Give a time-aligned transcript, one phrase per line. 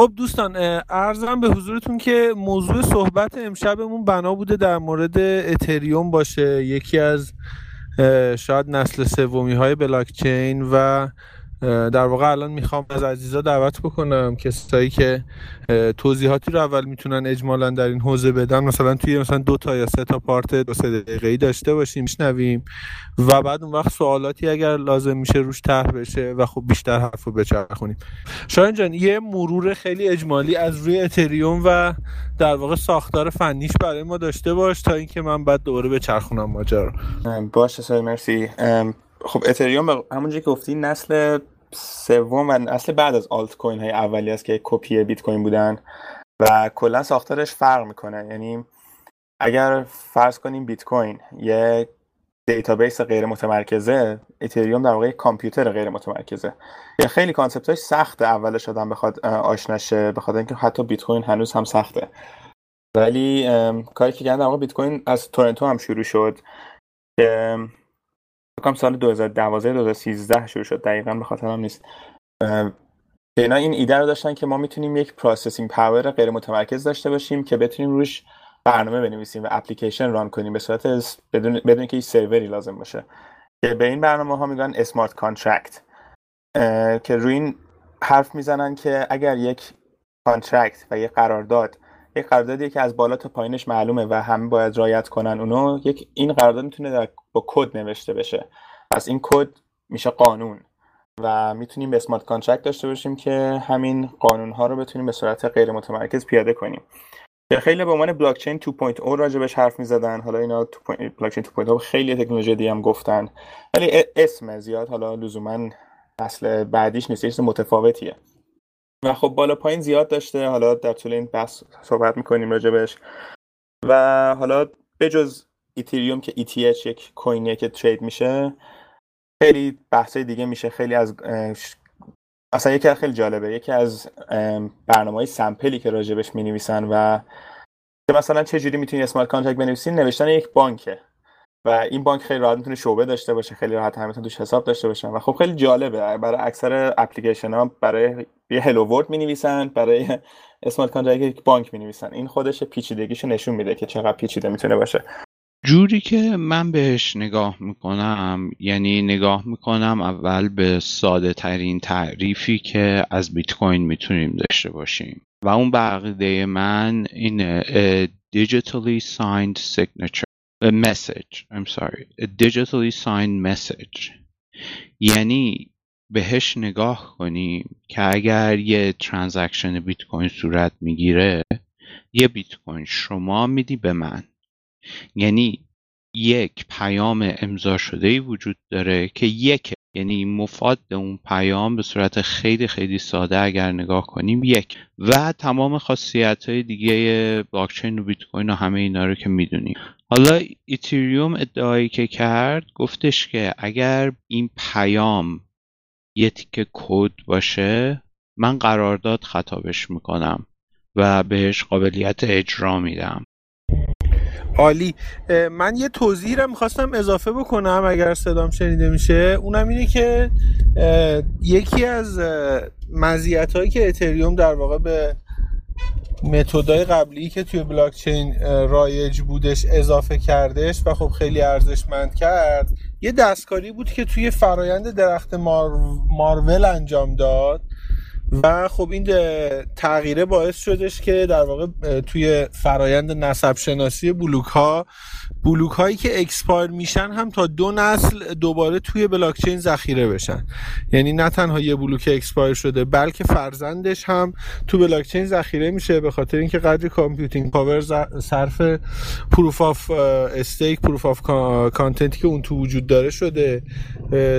[0.00, 0.56] خب دوستان
[0.90, 7.32] ارزم به حضورتون که موضوع صحبت امشبمون بنا بوده در مورد اتریوم باشه یکی از
[8.38, 11.08] شاید نسل سومی های بلاکچین و
[11.60, 15.24] در واقع الان می‌خوام از عزیزا دعوت بکنم کسایی که
[15.98, 18.64] توضیحاتی رو اول می‌تونن اجمالا در این حوزه بدن.
[18.64, 22.64] مثلا توی مثلا دو تا یا سه تا پارت دو سه دقیقه‌ای داشته باشیم میشنویم
[23.18, 27.24] و بعد اون وقت سوالاتی اگر لازم میشه روش طرح بشه و خب بیشتر حرف
[27.24, 27.96] رو بچرخونیم.
[28.48, 31.94] شاید جان یه مرور خیلی اجمالی از روی اتریوم و
[32.38, 36.92] در واقع ساختار فنیش برای ما داشته باش تا اینکه من بعد دوباره بچرخونم ماجرا
[37.52, 38.48] باشه مرسی.
[39.24, 41.38] خب اتریوم همونجوری که گفتی نسل
[41.72, 45.78] سوم و نسل بعد از آلت کوین های اولی است که کپی بیت کوین بودن
[46.40, 48.26] و کلا ساختارش فرق می‌کنه.
[48.30, 48.64] یعنی
[49.40, 51.88] اگر فرض کنیم بیت کوین یه
[52.46, 56.54] database غیر متمرکزه اتریوم در واقع کامپیوتر غیر متمرکزه.
[56.98, 61.52] یه خیلی concept ش سخته اولش آدم بخواد آشناشه بخاطر اینکه حتی بیت کوین هنوز
[61.52, 62.08] هم سخته.
[62.96, 63.48] ولی
[63.94, 66.38] کاری که کردن در واقع بیت کوین از تورنتو هم شروع شد.
[67.20, 67.56] که
[68.60, 70.82] فکر سال 2012 2013 شروع شد.
[70.82, 71.84] دقیقا به خاطرم نیست.
[73.36, 77.44] اینا این ایده رو داشتن که ما می‌تونیم یک processing power غیر متمرکز داشته باشیم
[77.44, 78.24] که بتونیم روش
[78.64, 80.52] برنامه بنویسیم و application run کنیم.
[80.52, 80.86] به صورت
[81.32, 83.04] بدون بدون که سروری لازم باشه.
[83.64, 85.82] که به این برنامه ها میگن smart contract
[87.02, 87.54] که روی این
[88.02, 89.72] حرف می‌زنن که اگر یک
[90.24, 91.78] contract و یک قرارداد
[92.20, 96.08] یک قراردادی که از بالا تا پایینش معلومه و همه باید right کنن اونو یک
[96.14, 98.48] این قرارداد می‌تونه در با کد نوشته بشه.
[98.90, 99.48] پس این کد
[99.88, 100.60] میشه قانون
[101.20, 105.44] و می‌تونیم به اسمارت کانترکت داشته باشیم که همین قانون ها رو بتونیم به صورت
[105.44, 106.82] غیر متمرکز پیاده کنیم.
[107.58, 110.20] خیلی به عنوان بلاک چین 2.0 راجبش حرف می‌زدن.
[110.20, 110.66] حالا اینا
[111.18, 113.28] بلاک چین 2.0 خیلی تکنولوژی دیگه هم گفتن.
[113.76, 115.70] ولی اسم زیاد حالا لزوما
[116.18, 118.16] اصل بعدیش نیست متفاوتیه.
[119.04, 120.46] و خب بالا پایین زیاد داشته.
[120.46, 122.96] حالا در طول این بحث صحبت می‌کنیم راجبش
[123.88, 124.66] و حالا
[125.00, 128.52] بجز ایتریوم که ETH یک کوینیه که ترید میشه
[129.42, 130.68] خیلی بحثای دیگه میشه.
[130.70, 131.14] خیلی از
[132.52, 133.52] اصلا یکی خیلی جالبه.
[133.52, 134.10] یکی از
[134.86, 137.18] برنامه های سمپلی که راجبش می نویسن و
[138.10, 141.00] که مثلا چه جوری می‌تونی smart contract بنویسین نوشتن یک بانکه.
[141.64, 144.64] و این بانک خیلی راحت می‌تونه شعبه داشته باشه خیلی راحت هم می‌تونه توش حساب
[144.64, 149.18] داشته باشن و خب خیلی جالبه برای اکثر اپلیکیشن ها برای یه hello world می
[149.18, 150.18] نویسن برای
[150.62, 154.76] smart contract یک بانک می نویسن این خودش پیچیدگیشو نشون میده که چقدر پیچیده می‌تونه
[154.76, 155.04] باشه.
[155.66, 163.06] جوری که من بهش نگاه می‌کنم یعنی نگاه می‌کنم اول به ساده ترین تعریفی که
[163.10, 167.62] از بیت کوین می‌تونیم داشته باشیم و اون به عقیده من این
[168.36, 170.30] digitally signed signature.
[170.60, 171.46] A message.
[171.50, 172.08] I'm sorry.
[172.18, 174.12] A digitally signed message.
[175.00, 175.70] یعنی
[176.10, 181.44] بهش نگاه کنیم که اگر یه ترانزکشن بیت کوین صورت می‌گیره
[182.12, 184.24] یه بیت کوین شما میدی به من.
[185.14, 185.64] یعنی
[186.14, 192.20] یک پیام امضا شده ای وجود داره که یک یعنی مفاد اون پیام به صورت
[192.20, 194.76] خیلی خیلی ساده اگر نگاه کنیم یک.
[194.98, 199.74] و تمام خاصیت های دیگه بلاکچین و بیت کوین و همه اینا رو که می‌دونیم.
[200.10, 205.40] حالا ایتریوم ادعایی که کرد گفتش که اگر این پیام
[206.14, 208.02] یه تیکه کد باشه
[208.36, 210.46] من قرارداد خطابش می‌کنم
[210.96, 213.24] و بهش قابلیت اجرا میدم.
[214.60, 214.94] عالی.
[215.50, 219.38] من یه توضیحی رو می‌خواستم اضافه بکنم اگر صدام شنیده میشه.
[219.42, 220.30] اونم اینه که
[221.42, 222.20] یکی از
[222.92, 225.16] مزیت هایی که اتریوم در واقع به
[226.22, 228.34] method ای قبلی که توی بلاکچین
[228.68, 232.68] رایج بودش اضافه کردش و خب خیلی ارزشمند کرد
[233.00, 235.34] یه دستکاری بود که توی فرایند درخت
[236.08, 237.62] مرکل انجام داد.
[238.32, 239.08] و خب این
[239.76, 241.66] تغییره باعث شدش که در واقع
[242.00, 244.86] توی فرایند نسب شناسی بلوک ها
[245.44, 250.46] بلوک هایی که expire میشن هم تا دو نسل دوباره توی بلاکچین ذخیره بشن.
[250.92, 254.32] یعنی نه تنها یه بلوک expire شده بلکه فرزندش هم
[254.66, 257.80] تو بلاکچین ذخیره میشه به خاطر اینکه قدر computing power
[258.20, 258.62] صرف
[259.30, 261.20] proof of stake proof of
[261.70, 263.62] content ی که اون تو وجود داره شده.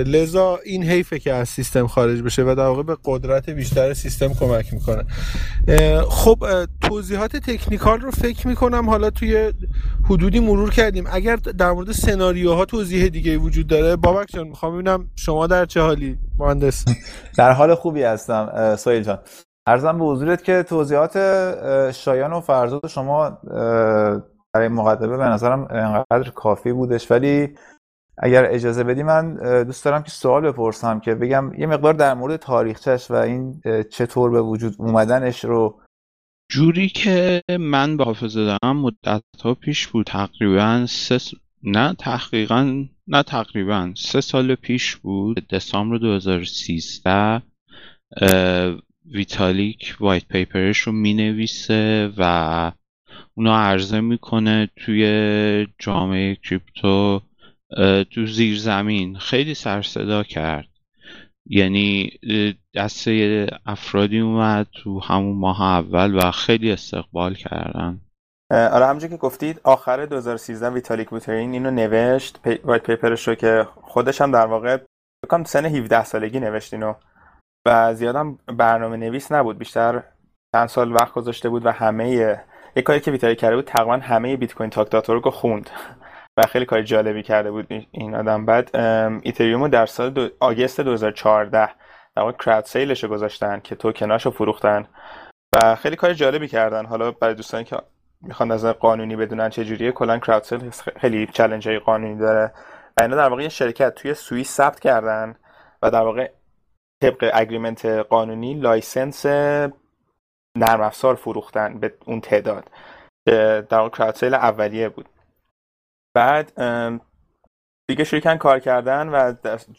[0.06, 4.34] لذا این حیفه که از سیستم خارج بشه و در واقع به قدرت بیشتر سیستم
[4.34, 5.04] کمک می‌کنه.
[6.08, 6.44] خب
[6.80, 9.52] توضیحات technical رو فکر می‌کنم حالا توی
[10.04, 11.04] حدودی مرور کردیم.
[11.12, 15.80] اگر در مورد سناریوها توضیح دیگه وجود داره بابک جان می‌خوام ببینم شما در چه
[15.80, 16.84] حالی؟ مهندس.
[17.38, 19.18] در حال خوبی هستم سهیل جان.
[19.66, 21.18] ارزم به حضورت که توضیحات
[21.92, 23.38] شایان و فرزاد شما
[24.54, 27.54] برای مقدمه به نظرم انقدر کافی بودش ولی
[28.18, 32.36] اگر اجازه بدی من دوست دارم که سوال بپرسم که بگم یه مقدار در مورد
[32.36, 33.60] تاریخچش و این
[33.90, 35.80] چطور به وجود اومدنش رو.
[36.50, 41.18] جوری که من به حافظه دارم مدت ها پیش بود تقریبا سه
[41.62, 47.42] نه تحقیقا نه تقریبا سه سال پیش بود دسامبر 2013
[49.12, 52.72] ویتالیک white paper ش رو می نویسه و
[53.34, 57.20] اونو عرضه می‌کنه توی جامعه crypto
[58.14, 59.18] تو زیر زمین.
[59.18, 60.68] خیلی سر و صدا کرد.
[61.46, 62.10] یعنی
[62.74, 68.00] دسته افرادی اومد تو همون ماه اول و خیلی استقبال کردن.
[68.50, 72.42] آره همونجور که گفتید آخر 2013 ویتالیک بوترین اینو نوشت.
[72.42, 72.54] پی...
[72.54, 74.78] white paper ش رو که خودش هم در واقع
[75.24, 76.94] بکنم سن 17 سالگی نوشت اینو.
[77.66, 79.58] و زیادم برنامه نویس نبود.
[79.58, 80.02] بیشتر
[80.54, 82.10] چند سال وقت گذاشته بود و همه
[82.76, 85.70] یه کاری که ویتالیک کرده بود تقریبا همه Bitcoin Talk رو خوند.
[86.36, 88.46] و خیلی کار جالبی کرده بود این آدم.
[88.46, 88.76] بعد
[89.22, 90.28] اتریومو در سال دو...
[90.40, 91.68] August 2014
[92.16, 94.86] در واقع sale ش رو گذاشتن که توکناشو فروختن
[95.54, 96.86] و خیلی کار جالبی کردن.
[96.86, 97.76] حالا برای دوستانی که
[98.20, 100.70] می‌خوان از قانونی بدونن چه جوریه کلا crowd sale
[101.00, 102.52] خیلی چالش های قانونی داره.
[102.96, 105.36] و اینا در واقع یه شرکت توی سوئیس ثبت کردن
[105.82, 106.30] و در واقع
[107.02, 109.26] طبق agreement قانونی license
[110.56, 112.70] نرم افزار فروختن به اون تعداد.
[113.26, 115.08] در واقع crowd sale اولیه بود.
[116.14, 116.52] بعد
[117.90, 119.32] دیگه شروع کار کردن و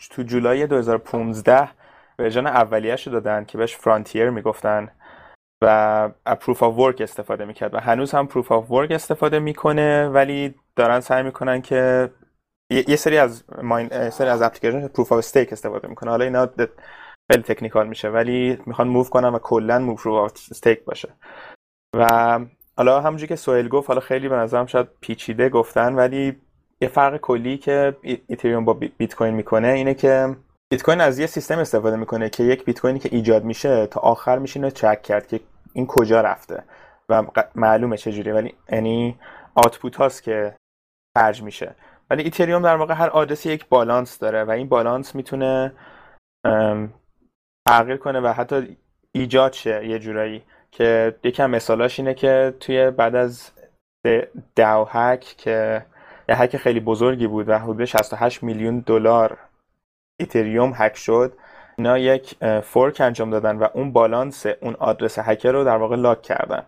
[0.10, 1.70] تو جولای 2015
[2.20, 4.92] version اولیه‌اش رو دادن که بهش Frontier می‌گفتن
[5.64, 6.10] و
[6.42, 11.00] proof of work استفاده می‌کرد و هنوز هم proof of work استفاده می‌کنه ولی دارن
[11.00, 12.12] سعی می‌کنن که
[12.70, 16.10] یه سری از mine سری از application proof of stake استفاده می‌کنه.
[16.10, 16.50] حالا اینا
[17.32, 21.14] خیلی technical میشه ولی می‌خوان move کنن و کلا move proof of stake باشه.
[21.96, 22.40] و
[22.78, 26.42] حالا همونجوری که سهیل گفت حالا خیلی به نظرم شاید پیچیده گفتن ولی
[26.82, 27.98] یه فرق کلی که
[28.28, 30.36] اتریوم با بیت کوین می‌کنه اینه که
[30.72, 34.00] بیت کوین از یه سیستم استفاده می‌کنه که یک بیت کوینی که ایجاد میشه تا
[34.00, 35.40] آخر میشینه چک کرد که
[35.74, 36.64] این کجا رفته
[37.10, 37.24] و
[37.56, 39.20] معلومه چجوری ولی یعنی
[39.56, 40.56] آتپوت هاست که
[41.18, 41.76] خرج میشه.
[42.10, 45.74] ولی ایتریوم در واقع هر آدرسی یک بالانس داره و این بالانس می‌تونه
[47.68, 48.78] تغییر کنه و حتی
[49.12, 50.44] ایجاد شه یه جورایی.
[50.74, 53.52] که یکم مثالاش اینه که توی بعد از
[54.56, 55.86] داو هک که
[56.30, 59.38] یه هک خیلی بزرگی بود و حدود 68 میلیون دلار
[60.20, 61.38] ایتریوم هک شد
[61.78, 66.22] اینا یک fork انجام دادن و اون بالانس اون آدرس هکر رو در واقع lock
[66.22, 66.66] کردن.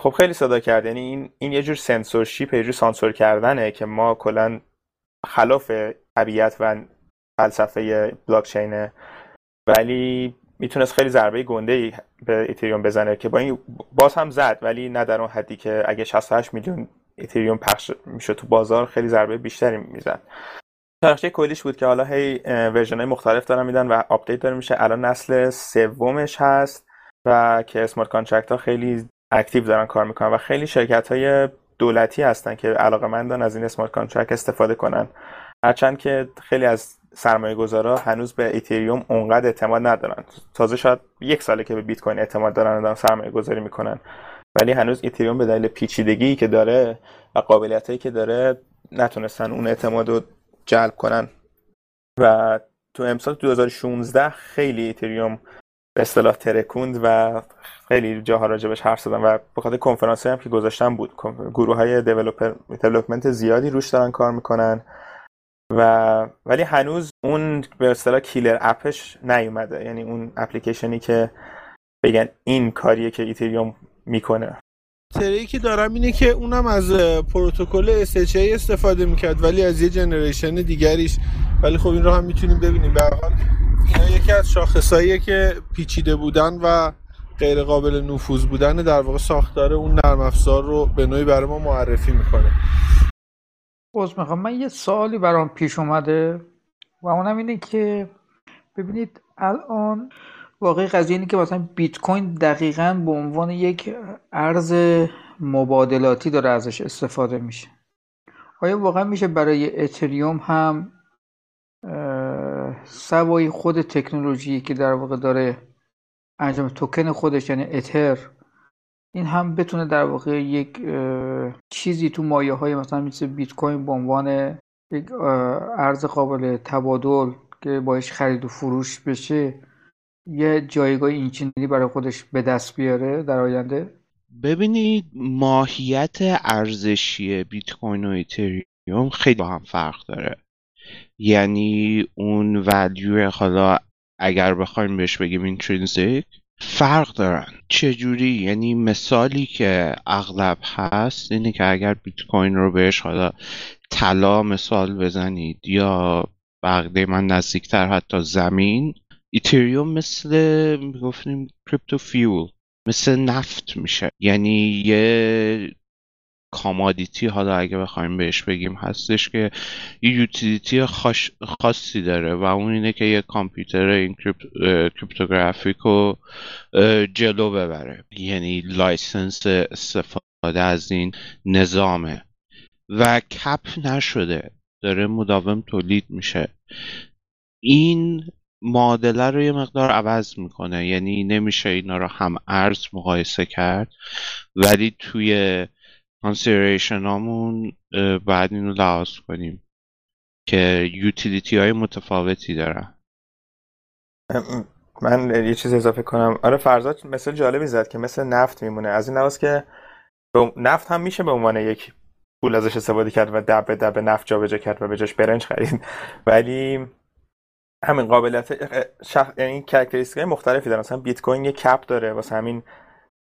[0.00, 3.86] خب خیلی صدا کرد یعنی این این یه جور سنسورشیپ یه جور سانسور کردنه که
[3.86, 4.60] ما کلا
[5.26, 5.70] خلاف
[6.18, 6.84] طبیعت و
[7.40, 8.92] فلسفه بلاکچینه
[9.68, 11.92] ولی می‌تونست خیلی ضربه گنده ای
[12.26, 13.58] به اتریوم بزنه که با این
[13.92, 18.34] باز هم زد ولی نه در اون حدی که اگه 68 میلیون اتریوم پخش میشه
[18.34, 20.22] تو بازار خیلی ضربه بیشتری می‌زد.
[21.02, 24.76] تاریخچه کلیش بود که حالا هی version های مختلف دارن میدن و update داره میشه.
[24.78, 26.86] الان نسل سومش هست
[27.26, 31.48] و که smart contract ها خیلی active دارن کار می‌کنن و خیلی شرکت های
[31.78, 35.08] دولتی هستن که علاقه مندن از این smart contract استفاده کنن.
[35.64, 40.24] هرچند که خیلی از سرمایه گذارا هنوز به اتریوم اونقدر اعتماد ندارن.
[40.54, 44.00] تازه شاید یک ساله که به بیت کوین اعتماد دارن دارن سرمایه گذاری می‌کنن.
[44.60, 46.98] ولی هنوز اتریوم به دلیل پیچیدگی که داره
[47.34, 48.58] و قابلیتایی که داره
[48.92, 50.20] نتونستن اون اعتماد رو
[50.66, 51.28] جلب کنن.
[52.20, 52.60] و
[52.94, 55.38] تو امسال 2016 خیلی اتریوم
[55.94, 57.42] به اصطلاح ترکوند و
[57.88, 61.12] خیلی جاها راجبش حرف زدن و به خاطر کنفرانس هم که گذاشتن بود.
[61.54, 64.82] گروه های development زیادی روش دارن کار می‌کنن.
[65.70, 69.84] و ولی هنوز اون به اصطلاح killer app ش نیومده.
[69.84, 71.30] یعنی اون اپلیکیشنی که
[72.04, 73.74] بگن این کاریه که اتریوم
[74.06, 74.56] می‌کنه.
[75.14, 76.92] تری که دارم اینه که اونم از
[77.32, 81.16] پروتکل SHA استفاده می‌کرد ولی از یه جنریشن دیگریش.
[81.62, 82.94] ولی خب این رو هم می‌تونیم ببینیم.
[82.94, 83.32] به حال
[83.86, 86.92] اینا یکی از شاخصاییه که پیچیده بودن و
[87.38, 91.58] غیر قابل نفوذ بودن در واقع ساختار اون نرم افزار رو به نوعی برای ما
[91.58, 92.52] معرفی می‌کنه.
[93.96, 96.40] باز می‌خوام من یه سوالی برام پیش اومده
[97.02, 98.10] و اونم اینه که
[98.76, 100.10] ببینید الان
[100.60, 103.96] واقعی قضیه اینه که مثلا بیت کوین دقیقا به عنوان یک
[104.32, 104.74] ارز
[105.40, 107.68] مبادلاتی داره ازش استفاده میشه.
[108.60, 110.92] آیا واقعا میشه برای اتریوم هم
[112.84, 115.58] سوای خود تکنولوژی که در واقع داره
[116.38, 118.18] انجام توکن خودش یعنی اتر
[119.16, 120.80] این هم بتونه در واقع یک
[121.70, 124.58] چیزی تو مایه های مثلا مثل بیت کوین به عنوان
[124.92, 125.12] یک
[125.78, 127.32] ارز قابل تبادل
[127.62, 129.54] که باش خرید و فروش بشه
[130.26, 133.94] یه جایگاه اینچنینی برای خودش به دست بیاره در آینده.
[134.42, 140.36] ببینید ماهیت ارزشی بیت کوین و ایتریوم خیلی با هم فرق داره.
[141.18, 143.78] یعنی اون ولیو حالا
[144.18, 146.26] اگر بخوایم بهش بگیم اینترینزیک
[146.58, 147.46] فرق دارن.
[147.68, 153.30] چجوری؟ یعنی مثالی که اغلب هست اینه که اگر بیت کوین رو بهش حالا
[153.90, 156.24] طلا مثال بزنید یا
[156.62, 158.94] بقیه من نزدیکتر حتی زمین
[159.30, 162.48] اتریوم مثل می‌گفتیم crypto fuel
[162.88, 164.10] مثل نفت میشه.
[164.20, 165.70] یعنی یه
[166.50, 169.50] commodity حالا اگه بخوایم بهش بگیم هستش که
[170.02, 170.86] یه utility
[171.42, 174.14] خاصی داره و اون اینه که یه کامپیوتر این
[175.00, 176.18] cryptographic رو
[177.14, 178.04] جلو ببره.
[178.10, 181.12] یعنی license استفاده از این
[181.44, 182.22] نظامه.
[182.88, 184.50] و کپ نشده.
[184.82, 186.48] داره مداوم تولید میشه.
[187.62, 188.24] این
[188.62, 190.86] معادله رو یه مقدار عوض می‌کنه.
[190.86, 193.92] یعنی نمیشه اینا رو هم ارز مقایسه کرد.
[194.56, 195.66] ولی توی
[196.26, 197.72] کانسیدریشن هامون
[198.24, 199.62] باید اینو لحاظ کنیم
[200.48, 202.94] که یوتیلیتی های متفاوتی دارن.
[205.02, 206.38] من یه چیز اضافه کنم.
[206.42, 208.88] آره فرزاد مثل جالبی زد که مثل نفت میمونه.
[208.88, 209.64] از این لحاظ که
[210.56, 211.92] نفت هم میشه به عنوان یک
[212.42, 215.84] پول ازش استفاده کرد و دبه دبه نفت جابجا کرد و به جاش برنج خرید.
[216.26, 216.86] ولی
[217.84, 218.52] همین قابلیت
[219.02, 219.32] شخ...
[219.38, 222.12] یعنی characteristic مختلفی داره مثلا بیت کوین یه cap داره.
[222.12, 222.62] واسه همین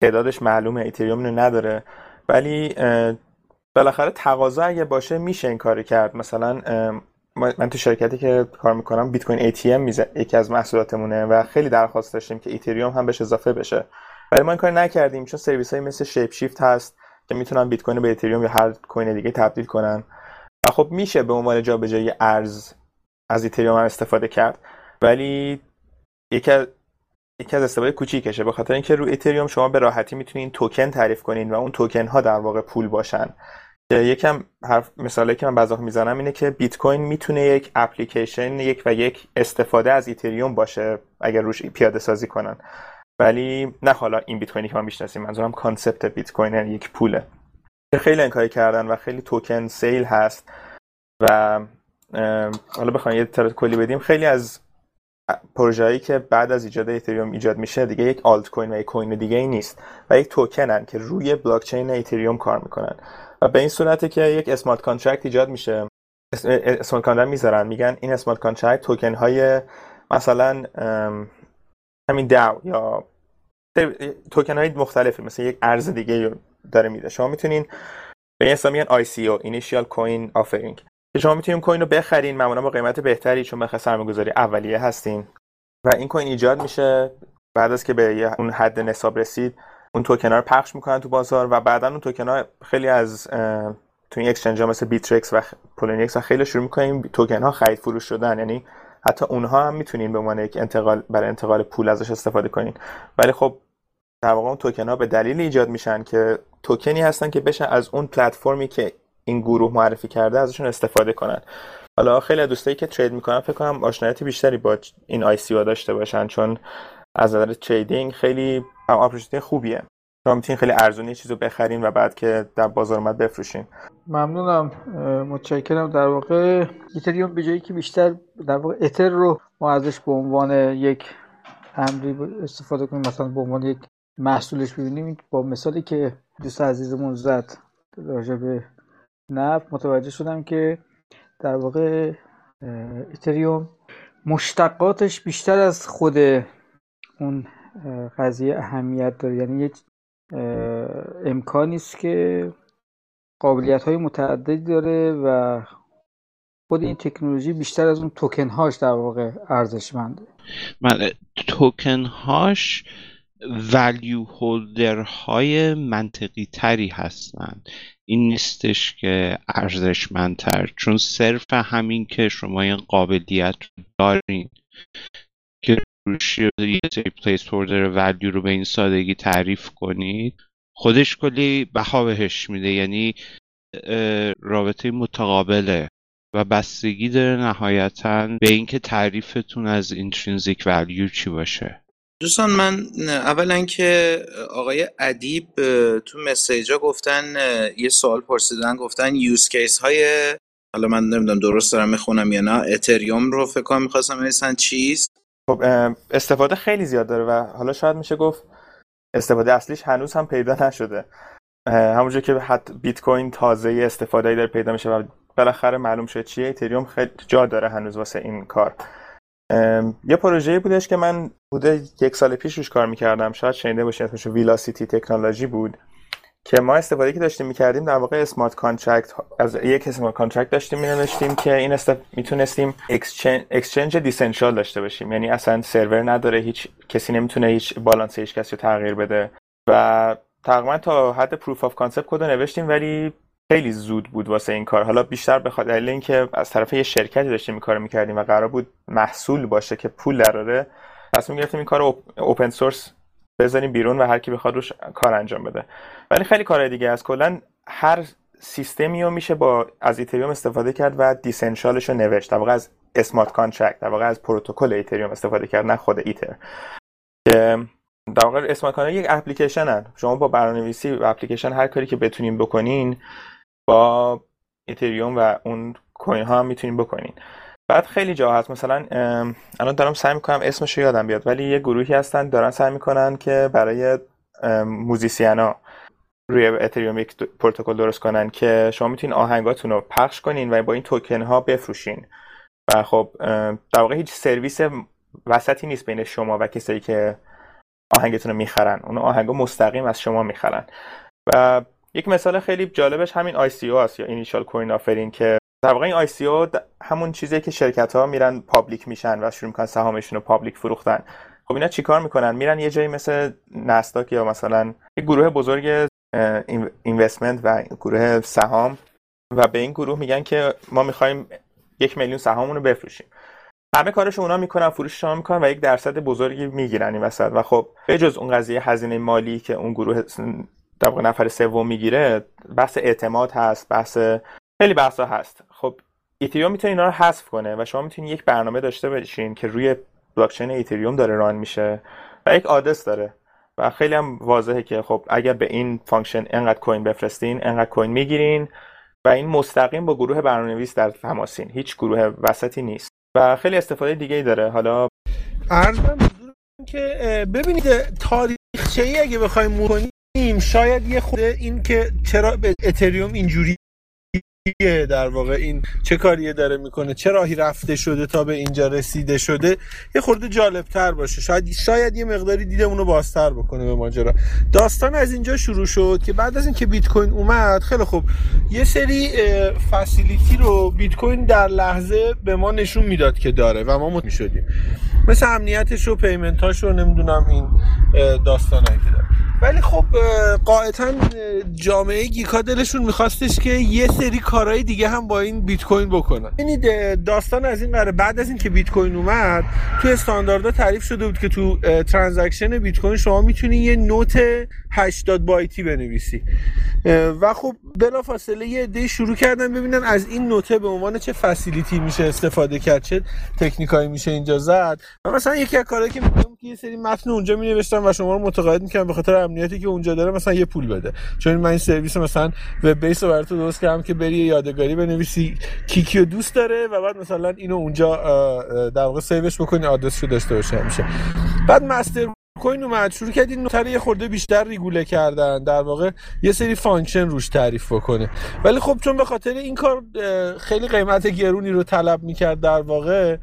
[0.02, 0.80] تعدادش معلومه.
[0.80, 1.84] ایتریوم نداره.
[2.28, 2.75] ولی
[3.76, 6.16] بالاخره تقاضا اگه باشه میشه این کاری کرد.
[6.16, 6.62] مثلا
[7.37, 11.69] من تو شرکتی که کار می‌کنم بیت کوین ATM میزنه یکی از محصولاتمونه و خیلی
[11.69, 13.87] درخواست داشتیم که ایتریوم هم بهش اضافه بشه.
[14.33, 16.97] ولی ما این کار نکردیم چون سرویس های مثل شیپ شیفت هست
[17.28, 20.04] که می‌تونن بیت coin به ایتریوم یا هر کوین دیگه تبدیل کنن.
[20.66, 22.73] و خب میشه به عنوان جابجایی ارز
[23.31, 24.59] از ایتریوم استفاده کرد.
[25.02, 25.61] ولی
[26.33, 26.50] یکی
[27.41, 28.45] یکی از استفاده کوچیکشه.
[28.45, 32.07] به خاطر اینکه رو ایتریوم شما به راحتی می‌تونید توکن تعریف کنین و اون توکن
[32.07, 33.35] ها در واقع پول باشن.
[33.91, 38.83] یکم حرف مثالی که من بعضی می‌زنم اینه که بیت کوین می‌تونه یک اپلیکیشن یک
[38.87, 42.57] و یک استفاده از ایتریوم باشه اگر روش پیاده سازی کنن.
[43.21, 46.91] ولی نه حالا این بیت کوینی که ما می‌شناسیم منظورم concept بیت کوین یعنی یک
[46.91, 47.26] پوله.
[48.00, 50.53] خیلی این کاری کردن و خیلی token sale هست.
[51.21, 51.61] و
[52.69, 53.99] حالا بخوایم یه طرح کلی بدیم.
[53.99, 54.61] خیلی از
[55.54, 59.14] پروژه‌ای که بعد از ایجاد اتریوم ایجاد میشه دیگه یک آلت کوین و یک coin
[59.14, 62.97] دیگه ای نیست و یک توکنن که روی بلاک چین اتریوم کار می‌کنن.
[63.43, 65.88] و به این صورته که یک smart contract ایجاد میشه.
[66.44, 67.66] smart contract می‌ذارن.
[67.66, 69.61] میگن این smart contract token های
[70.11, 70.64] مثلا
[72.11, 73.04] همین داو یا
[74.31, 76.35] توکن های مختلفی مثل یک ارز دیگه
[76.73, 77.09] داره میده.
[77.09, 77.66] شما می‌تونین
[78.40, 80.93] به این اسم میگن ICO Initial Coin Offering.
[81.14, 85.26] که شما می‌تونید coin رو بخرین معمولا با قیمت بهتری چون بخاطر سرمایه‌گذاری اولیه هستین.
[85.85, 87.11] و این coin ایجاد میشه
[87.54, 89.54] بعد از که به اون حد نصاب رسید
[89.94, 93.26] اون توکن رو پخش می‌کنن تو بازار و بعدا اون توکن ها خیلی از
[94.11, 95.40] تو این exchange ها مثل بیترکس و
[95.76, 98.38] پولینکس و خیلی شروع می‌کنیم توکن ها خرید فروش شدن.
[98.38, 98.64] یعنی
[99.06, 102.75] حتی اونها هم می‌تونین به عنوان یک انتقال برای انتقال پول ازش استفاده کنین.
[103.18, 103.59] ولی خب
[104.23, 107.88] در واقع اون توکن ها به دلیل ایجاد میشن که توکنی هستن که بشه از
[107.92, 108.92] اون پلتفرمی که
[109.25, 111.40] این گروه معرفی کرده ازشون استفاده کنن.
[111.99, 116.26] حالا خیلی دوستایی که trade می‌کنن فکر کنم آشنایت بیشتری با این ICO داشته باشن
[116.26, 116.59] چون
[117.14, 119.83] از نظر trading خیلی opportunity خوبیه.
[120.26, 123.66] شما می‌تونین خیلی ارزونی چیزو بخرین و بعد که در بازار اومد بفروشین
[124.07, 124.71] ممنونم.
[125.28, 125.90] متشکرم.
[125.90, 128.14] در واقع ایتریوم به جایی که بیشتر
[128.47, 131.04] در واقع اتر رو ما ازش به عنوان یک
[131.76, 133.78] امری استفاده کنیم مثلا به عنوان یک
[134.19, 135.16] محصولش ببینیم.
[135.31, 136.12] با مثالی که
[136.43, 137.52] دوست عزیزمون زد
[137.97, 138.64] راجع به
[139.31, 140.78] نفت متوجه شدم که
[141.40, 142.12] در واقع
[143.11, 143.69] ایتریوم
[144.26, 146.19] مشتقاتش بیشتر از خود
[147.21, 147.47] اون
[148.19, 149.37] قضیه اهمیت داره.
[149.37, 149.76] یعنی یک
[151.25, 152.52] امکانی است که
[153.40, 155.61] قابلیت های متعددی داره و
[156.69, 160.23] خود این تکنولوژی بیشتر از اون توکن هاش در واقع ارزشمنده.
[160.81, 161.12] بله
[161.49, 162.85] توکن هاش
[163.72, 167.68] ولیو هولدر های منطقی تری هستند.
[168.08, 174.50] این نیستش که ارزشمندتر چون صرف همین که شما این قابلیت رو دارین
[175.64, 176.80] که روش یه
[177.25, 180.40] placeholder value رو به این سادگی تعریف کنید
[180.76, 182.72] خودش کلی بها بهش میده.
[182.72, 183.14] یعنی
[184.40, 185.88] رابطه متقابله
[186.34, 191.84] و بستگی داره نهایتا به اینکه تعریفتون از intrinsic value چی باشه.
[192.21, 194.18] دوستان من اولا که
[194.50, 195.49] آقای ادیب
[195.99, 197.25] تو message ا گفتن
[197.76, 200.04] یه سوال پرسیدن گفتن use case های
[200.75, 205.11] حالا من نمی‌دونم درست دارم می‌خونم یا نه اتریوم رو فکر کنم می‌خواستم بنویسن چیست؟
[205.50, 205.62] خب
[206.11, 208.42] استفاده خیلی زیاد داره و حالا شاید میشه گفت
[209.14, 211.04] استفاده اصلیش هنوز هم پیدا نشده.
[211.68, 215.02] همونجور که حتی بیت کوین تازه استفاده داره پیدا میشه و
[215.37, 218.75] بالاخره معلوم شد چیه ایتریوم خیلی جا داره هنوز واسه این کار.
[220.04, 223.32] یه پروژه بودش که من حدود یک سال پیش روش کار می‌کردم.
[223.32, 225.76] شاید شنیده باشید اسمش ویلاسیتی تکنولوژی بود
[226.44, 230.78] که ما استفاده که داشتیم می‌کردیم در واقع smart contract از یک smart contract داشتیم
[230.78, 232.74] مینوشتیم که این است می‌تونستیم
[233.50, 235.12] exchange decentral داشته باشیم.
[235.12, 239.30] یعنی اصلا سرور نداره هیچ کسی نمی‌تونه هیچ بالانس هیچ کسی رو تغییر بده.
[239.68, 243.12] و تقریبا تا حد proof of concept کد نوشتیم ولی
[243.52, 244.84] خیلی زود بود واسه این کار.
[244.84, 248.66] حالا بیشتر به خاطر اینکه از طرف یه شرکتی داشتیم کارو می‌کردیم و قرار بود
[248.88, 250.66] محصول باشه که پول دراره
[251.16, 252.92] تصمیم گرفتیم این کار open source
[253.40, 255.64] بذاریم بیرون و هر کی بخواد روش کار انجام بده.
[256.10, 258.04] ولی خیلی کارهای دیگه از کلا هر
[258.40, 262.30] سیستمی رو میشه با از ایتریوم استفاده کرد و decentral ش رو نوشت.
[262.30, 266.35] در واقع از smart contract در واقع از protocol ایتریوم استفاده کرد نه خود ether
[267.28, 267.58] که
[268.16, 271.96] در واقع smart contract یک اپلیکیشن هست شما با برنامه‌نویسی و اپلیکیشن هر کاری که
[271.96, 272.96] بتونین بکنین
[273.68, 274.21] با
[274.68, 277.12] ایتریوم و اون coin ها هم می‌تونین بکنین.
[277.68, 278.87] بعد خیلی جا هست مثلا
[279.61, 283.16] الان دارم سعی می‌کنم اسمش رو یادم بیاد ولی یه گروهی هستن دارن سعی می‌کنن
[283.16, 283.99] که برای
[284.64, 285.56] musician ا
[286.30, 290.73] روی اتریوم یک protocol درست کنن که شما می‌تونین آهنگاتون رو پخش کنین و با
[290.73, 292.06] این توکن ها بفروشین.
[292.75, 293.11] و خب
[293.73, 294.61] در واقع هیچ سرویس
[295.26, 297.16] وسطی نیست بین شما و کسایی که
[297.99, 298.80] آهنگتون رو می‌خرن.
[298.85, 300.66] اون آهنگا مستقیم از شما می‌خرن.
[301.35, 301.62] و
[301.96, 306.06] یک مثال خیلی جالبش همین ICO هست یا initial coin offering که در واقع این
[306.06, 310.59] ICO همون چیزی که شرکت ها میرن public میشن و شروع می‌کنن سهامشون رو public
[310.58, 311.04] فروختن.
[311.44, 315.88] خب اینا چیکار می‌کنن؟ میرن یه جایی مثل نستاک یا مثلا یک گروه بزرگ
[316.84, 318.78] اینوستمنت و گروه سهام
[319.36, 321.28] و به این گروه میگن که ما می‌خوایم
[321.80, 323.06] یک میلیون سهامونو رو بفروشیم.
[323.76, 327.30] همه کارش اونا می‌کنن فروش شما می‌کنن و یک درصد بزرگی می‌گیرن این وسط.
[327.34, 330.02] و خب به جز اون قضیه هزینه مالی که اون گروه
[330.85, 332.25] در واقع نفر سوم می‌گیره
[332.57, 333.99] بحث اعتماد هست بحث
[334.62, 335.45] خیلی بحثا هست.
[335.50, 335.81] خب
[336.19, 339.76] ایتریوم می‌تونه اینا رو حذف کنه و شما می‌تونید یک برنامه داشته باشین که روی
[340.17, 341.83] بلاکچین ایتریوم داره run میشه
[342.26, 343.14] و یک آدرس داره.
[343.59, 347.90] و خیلی هم واضحه که خب اگر به این function انقدر coin بفرستین انقدر coin
[347.91, 348.49] می‌گیرین
[349.05, 351.51] و این مستقیم با گروه برنامه‌نویس در تماسین.
[351.51, 352.88] هیچ گروه وسطی نیست.
[353.16, 354.51] و خیلی استفاده دیگه ای داره.
[354.51, 354.88] حالا
[355.50, 355.98] عرضم
[356.66, 359.90] که ببینید تاریخچه ای اگه بخوایم کنیم
[360.40, 363.57] شاید یه خود این که چرا به اتریوم اینجوری
[364.88, 369.18] در واقع این چه کاریه داره می‌کنه؟ چه راهی رفته شده تا به اینجا رسیده
[369.18, 369.57] شده؟
[369.94, 371.20] یه خورده جالب تر باشه.
[371.20, 374.14] شاید شاید یه مقداری دیدمون رو بازتر بکنه به ماجرا.
[374.52, 378.04] داستان از اینجا شروع شد که بعد از اینکه بیت کوین اومد خیلی خوب.
[378.50, 379.09] یه سری
[379.70, 384.11] فسیلیتی رو بیت کوین در لحظه به ما نشون می‌داد که داره و ما مطمئن
[384.11, 384.46] شدیم.
[385.09, 387.48] مثل امنیتش و پیمنتاش رو نمی‌دونم این
[388.24, 389.04] داستانایی که داره.
[389.42, 389.85] ولی خب
[390.44, 390.92] قاعدتا
[391.54, 396.31] جامعه گیکا دلشون میخواستش که یه سری کارهای دیگه هم با این بیت کوین بکنن
[396.38, 396.57] یعنی
[396.97, 399.44] داستان از این قراره بعد از اینکه بیت کوین اومد
[399.83, 404.18] تو استانداردها تعریف شده بود که تو transaction بیت کوین شما می‌تونی یه note
[404.70, 406.23] 80 بایتی بنویسی.
[407.20, 411.12] و خب بلافاصله یه عده شروع کردن ببینن از این note ه به عنوان چه
[411.12, 413.03] facility میشه استفاده کرد چه
[413.40, 414.81] تکنیکایی میشه اینجا زد.
[415.05, 418.12] و مثلا یکی از کارهایی که میگم که یه سری متن اونجا می و شما
[418.12, 420.92] رو متقاعد می‌کنن به خاطر امنیتی که اونجا داره مثلا یه پول بده.
[421.18, 425.38] چون من این سرویس مثلا web base رو براتون درست کردم که بری یادگاری بنویسی.
[425.66, 427.96] کیکیو دوست داره و بعد مثلا اینو اونجا
[428.74, 430.84] در واقع save ش بکنی آدرس رو داشته باشه همیشه.
[431.48, 435.44] بعد Mastercoin اومد شروع کرد این note رو یه خورده بیشتر ریگوله کردن.
[435.44, 435.90] در واقع
[436.22, 438.10] یه سری function روش تعریف بکنه.
[438.44, 439.82] ولی خب چون به خاطر این کار
[440.38, 443.16] خیلی قیمت گرونی رو طلب می‌کرد در واقع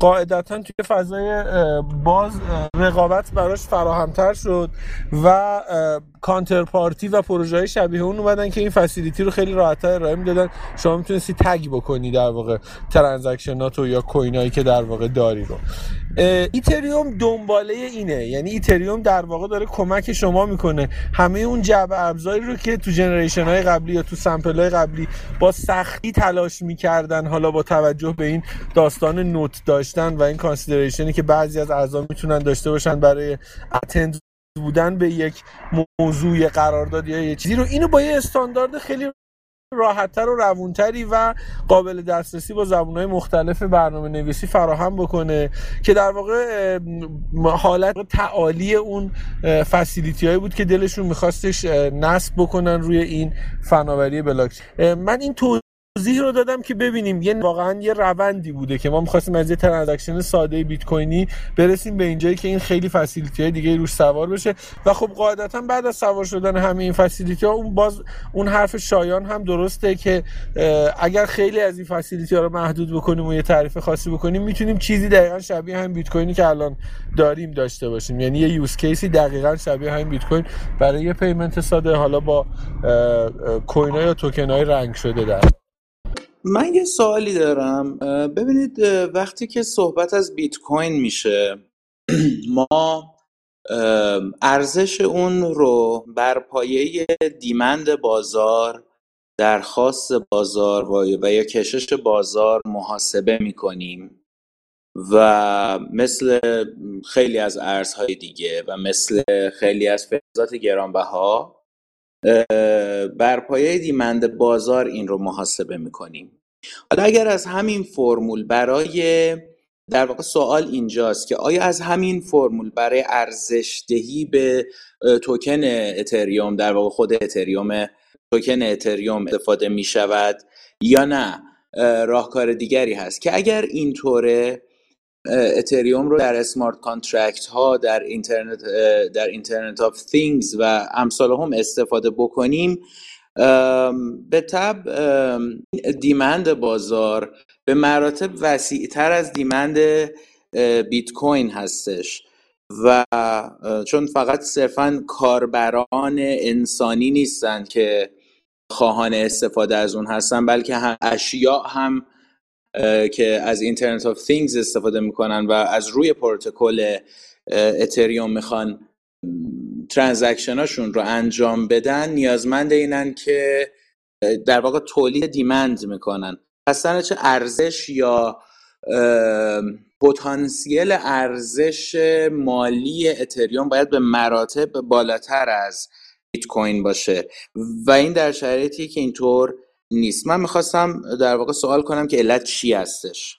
[0.00, 1.44] قاعدتا توی فضای
[2.04, 2.32] باز
[2.74, 4.70] رقابت براش فراهمتر شد
[5.24, 5.60] و
[6.20, 10.48] Counterparty و پروژه های شبیه اون اومدن که این facility رو خیلی راحت‌تر ارائه می‌دادن.
[10.76, 12.58] شما می‌تونستی tag بکنی در واقع
[12.90, 15.56] transaction اتو یا coin ایی که در واقع داری رو.
[16.52, 18.26] ایتریوم دنباله اینه.
[18.26, 20.88] یعنی ایتریوم در واقع داره کمک شما می‌کنه.
[21.14, 25.08] همه اون جعبه ابزاری رو که تو generation های قبلی یا تو sample های قبلی
[25.40, 28.42] با سختی تلاش می‌کردن حالا با توجه به این
[28.74, 33.38] داستان note داشتن و این consideration ی که بعضی از اعضا می‌تونن داشته باشن برای
[33.82, 34.18] اتند
[34.58, 35.42] بودن به یک
[36.00, 37.64] موضوع قرارداد یا یه چیزی رو.
[37.64, 39.12] اینو با یه استاندارد خیلی
[39.74, 41.34] راحتتر و روونتری و
[41.68, 45.50] قابل دسترسی با زبونهای مختلف برنامه نویسی فراهم بکنه
[45.82, 46.78] که در واقع
[47.44, 49.10] حالت تعالی اون
[49.44, 53.32] فسیلیتی هایی بود که دلشون میخواستش نصب بکنن روی این
[53.62, 54.94] فناوری بلاکچین.
[54.94, 55.34] من این
[55.98, 57.22] توضیح رو دادم که ببینیم.
[57.22, 61.96] یه واقعا یه روندی بوده که ما می‌خواستیم از یه ترانزکشن ساده بیت کوینی برسیم
[61.96, 64.54] به اینجایی که این خیلی facility های دیگه روش سوار بشه.
[64.86, 68.76] و خب قاعدتا بعد از سوار شدن همه این facility ها اون باز اون حرف
[68.76, 70.22] شایان هم درسته که
[71.00, 74.78] اگر خیلی از این facility ها رو محدود بکنیم و یه تعریف خاصی بکنیم می‌تونیم
[74.78, 76.76] چیزی دقیقا شبیه هم بیت کوینی که الان
[77.16, 78.20] داریم داشته باشیم.
[78.20, 80.44] یعنی یه use case ی دقیقا شبیه همین بیت کوین
[80.78, 82.46] برای یه payment ساده حالا با
[83.66, 85.40] coin یا توکن های رنگ شده در
[86.44, 87.96] من یه سوالی دارم.
[88.28, 88.78] ببینید
[89.14, 91.58] وقتی که صحبت از بیت کوین میشه
[92.56, 92.68] ما
[94.42, 97.06] ارزش اون رو بر پایه
[97.40, 98.84] دیمند بازار
[99.38, 104.20] درخواست بازار و یا کشش بازار محاسبه می‌کنیم
[105.12, 106.40] و مثل
[107.04, 111.59] خیلی از ارزهای دیگه و مثل خیلی از فلزات گرانبها
[113.16, 116.40] بر پایه دیمند بازار این رو محاسبه می‌کنیم.
[116.90, 119.36] حالا اگر از همین فرمول برای
[119.90, 124.66] در واقع سوال اینجاست که آیا از همین فرمول برای ارزش دهی به
[125.22, 127.86] توکن اتریوم در واقع خود اتریوم
[128.32, 130.36] توکن اتریوم استفاده می شود
[130.80, 131.42] یا نه؟
[132.06, 134.62] راهکار دیگری هست که اگر اینطوره
[135.26, 138.62] اتریوم رو در smart contract ها در اینترنت
[139.14, 142.78] در Internet of things و امثال هم استفاده بکنیم.
[144.30, 144.76] به طب
[146.00, 149.78] دیمند بازار به مراتب وسیع تر از دیمند
[150.90, 152.22] بیت کوین هستش
[152.84, 153.04] و
[153.86, 158.10] چون فقط صرفا کاربران انسانی نیستند که
[158.70, 162.06] خواهان استفاده از اون هستن بلکه هم اشیاء هم
[163.12, 166.96] که از اینترنت آف things استفاده می‌کنن و از روی پروتکل
[167.52, 168.88] اتریوم می‌خوان
[169.90, 172.08] transaction اشون رو انجام بدن.
[172.08, 173.70] نیازمند اینن که
[174.46, 176.36] در واقع تولید demand می‌کنن.
[176.66, 178.38] پس چه ارزش یا
[180.00, 181.94] پتانسیل ارزش
[182.32, 185.88] مالی اتریوم باید به مراتب بالاتر از
[186.34, 187.28] بیت کوین باشه.
[187.86, 189.54] و این در شرایطی که اینطور
[189.92, 190.26] نیست.
[190.26, 193.36] من می‌خواستم در واقع سوال کنم که علت چی هستش.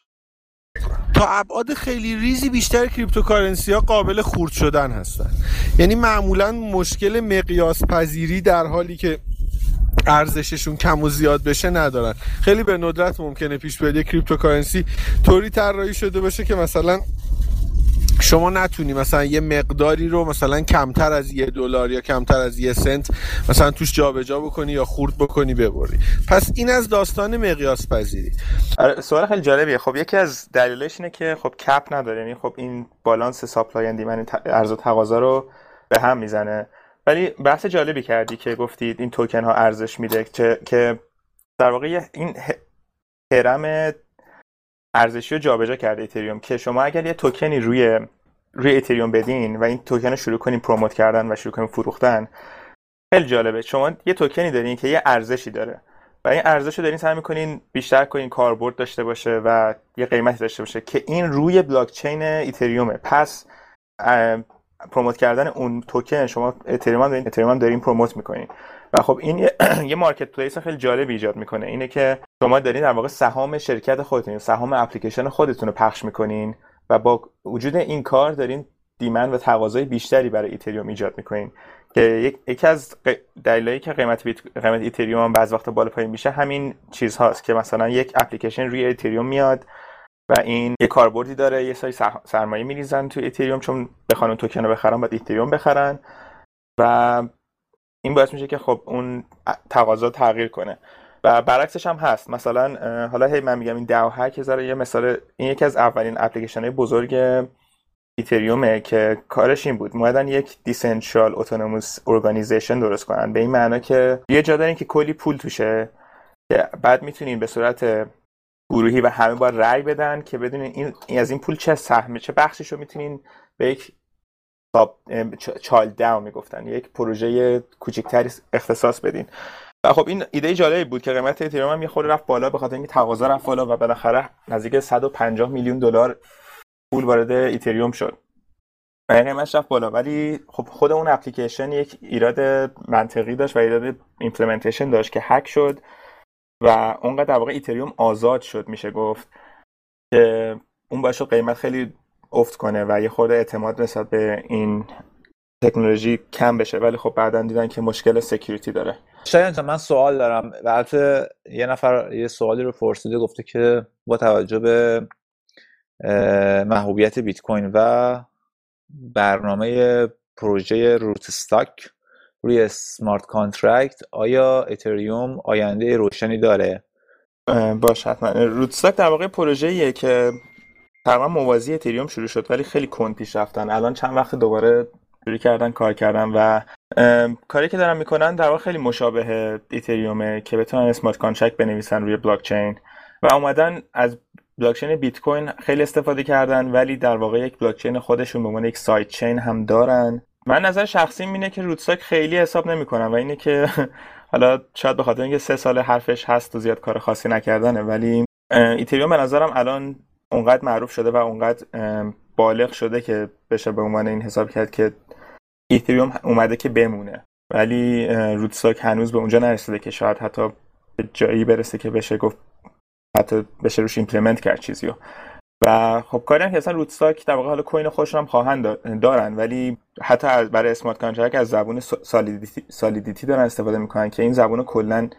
[1.16, 5.30] تا ابعاد خیلی ریزی بیشتر cryptocurrency ها قابل خورد شدن هستن.
[5.80, 9.20] یعنی معمولا مشکل مقیاس پذیری در حالی که
[10.08, 12.14] ارزششون کم و زیاد بشه ندارن.
[12.42, 14.86] خیلی به ندرت ممکنه پیش بیاد cryptocurrency
[15.26, 17.00] طوری طراحی شده باشه که مثلا
[18.22, 22.74] شما نتونی مثلا یه مقداری رو مثلا کمتر از یه دلار یا کمتر از یه
[22.74, 23.08] سنت
[23.50, 26.00] مثلا توش جابجا جا بکنی یا خورد بکنی ببری.
[26.28, 28.32] پس این از داستان مقیاس پذیری.
[28.78, 29.78] آره، سوال خیلی جالبیه.
[29.78, 34.02] خب یکی از دلیلش اینه که خب cap نداره یعنی خب این balance supply and
[34.02, 35.50] demand عرضه و تقاضا رو
[35.90, 36.68] به هم می‌زنه.
[37.08, 40.24] ولی بحث جالبی کردی که گفتید این توکن ها ارزش میده
[40.66, 41.00] که
[41.60, 42.36] در واقع این
[43.32, 43.94] هرم
[44.94, 48.00] ارزشی رو جابجا کرده اتریوم که شما اگر یه توکنی روی
[48.54, 52.28] روی اتریوم بدین و این توکن رو شروع کنین پروموت کردن و شروع کنین فروختن
[53.14, 53.62] خیلی جالبه.
[53.62, 55.82] شما یه توکنی دارین که یه ارزشی داره
[56.26, 60.40] و این ارزش رو دارین سعی می‌کنین بیشتر کنین کاربرد داشته باشه و یه قیمتی
[60.40, 63.46] داشته باشه که این روی بلاک چین اتریومه پس
[64.92, 68.48] promote کردن اون توکن شما اتریوم دارین اتریوم دارین promote می‌کنین.
[68.94, 69.50] و خب این
[69.86, 71.66] یه marketplace خیلی جالب ایجاد می‌کنه.
[71.66, 76.56] اینه که شما دارین در واقع سهام شرکت خودتون سهام اپلیکیشن خودتون رو پخش می‌کنین
[76.90, 78.66] و با وجود این کار دارین
[79.00, 81.52] demand و تقاضای بیشتری برای ایتریوم ایجاد می‌کنین.
[81.94, 82.96] که یکی از
[83.44, 84.24] دلایلی که قیمت
[84.56, 88.86] قیمت ایتریوم بعض وقت بالا پایین میشه همین چیز هاست که مثلا یک اپلیکیشن روی
[88.86, 89.66] ایتریوم میاد
[90.30, 91.92] و این یه کاربردی داره یه سری
[92.24, 96.00] سرمایه میریزن تو ایتریوم چون بخوان توکن رو بخرن باید ایتریوم بخرن.
[96.80, 97.24] و
[98.04, 99.24] این باعث میشه که خب اون
[99.70, 100.78] تقاضا تغییر کنه.
[101.24, 102.30] و برعکسش هم هست.
[102.30, 106.62] مثلا حالا هی من میگم این DAO hack یه مثال این یکی از اولین اپلیکیشن
[106.62, 107.16] های بزرگ
[108.18, 109.92] ایتریومه که کارش این بود.
[109.94, 113.34] اومدن یک decentralized autonomous organization درست کنن.
[113.34, 115.90] به این معنا که یه جا دارین که کلی پول توشه
[116.52, 118.08] که بعد می‌تونین به صورت
[118.70, 122.34] گروهی و همه با رأی بدن که بدونین این از این پول چه سهمه چه
[122.34, 123.24] بخشش رو می‌تونین
[123.58, 123.92] به یک
[125.62, 126.68] چال داو می‌گفتن.
[126.68, 129.28] یک پروژه کوچکتری اختصاص بدین.
[129.86, 132.58] و خب این ایده جالبی بود که قیمت اتریوم هم یه خورده رفت بالا به
[132.58, 136.20] خاطر اینکه تقاضا رفت بالا و بالاخره نزدیک 150 میلیون دلار
[136.94, 138.18] پول وارد ایتریوم شد.
[139.10, 139.92] و قیمتش رفت بالا.
[139.92, 142.40] ولی خب خود اون اپلیکیشن یک ایراد
[142.90, 145.80] منطقی داشت و ایراد implementation داشت که هک شد
[146.64, 149.30] و اونقدر در واقع ایتریوم آزاد شد میشه گفت.
[150.14, 150.56] که
[150.90, 151.94] اون باعث قیمت خیلی
[152.34, 154.86] افت کنه و یه خورده اعتماد نسبت به این
[155.63, 156.78] تکنولوژی کم بشه.
[156.78, 158.98] ولی خب بعدا دیدن که مشکل security داره.
[159.24, 160.52] شایان من سوال دارم.
[160.65, 165.08] البته یه نفر یه سوالی رو پرسیده گفته که با توجه به
[166.67, 168.20] محبوبیت بیت کوین و
[168.89, 171.90] برنامه پروژه Rootstock
[172.44, 176.84] روی smart contract آیا اتریوم آینده روشنی داره؟
[177.82, 178.32] باش حتما.
[178.32, 180.32] Rootstock در واقع پروژه‌ایه که
[181.06, 183.70] تقریبا موازی اتریوم شروع شد ولی خیلی کند پیش رفتن.
[183.70, 184.88] الان چند وقت دوباره
[185.26, 186.62] شروع کردن کار کردن و
[187.48, 192.18] کاری که دارن می‌کنن در واقع خیلی مشابه اتریومه که بتونن smart contract بنویسن روی
[192.18, 192.76] بلاک چین
[193.22, 194.18] و اومدن از
[194.58, 198.48] بلاک چین بیت کوین خیلی استفاده کردن ولی در واقع یک بلاک چین خودشون به
[198.48, 200.22] عنوان یک sidechain هم دارن.
[200.46, 203.70] من نظر شخصی اینه که Rootstock خیلی حساب نمی‌کنم و اینه که
[204.32, 208.26] حالا شاید به خاطر اینکه سه سال حرفش هست و زیاد کار خاصی نکردنه ولی
[208.52, 209.96] ایتریوم به نظرم الان
[210.32, 211.65] اونقدر معروف شده و اونقدر
[212.36, 214.94] بالغ شده که بشه به عنوان این حساب کرد که
[215.72, 217.26] ایتریوم اومده که بمونه.
[217.54, 220.50] ولی Rootstock هنوز به اونجا نرسیده که شاید حتی
[220.96, 222.38] به جایی برسه که بشه گفت
[223.17, 224.94] حتی بشه روش implement کرد چیزیو.
[225.65, 229.36] و خب کاری هم که اصلا Rootstock در واقع حالا coin خودشون هم خواهند دارن
[229.36, 234.63] ولی حتی برای smart contract از زبون Solidity, Solidity دارن استفاده می‌کنن که این زبون
[234.63, 235.10] کلا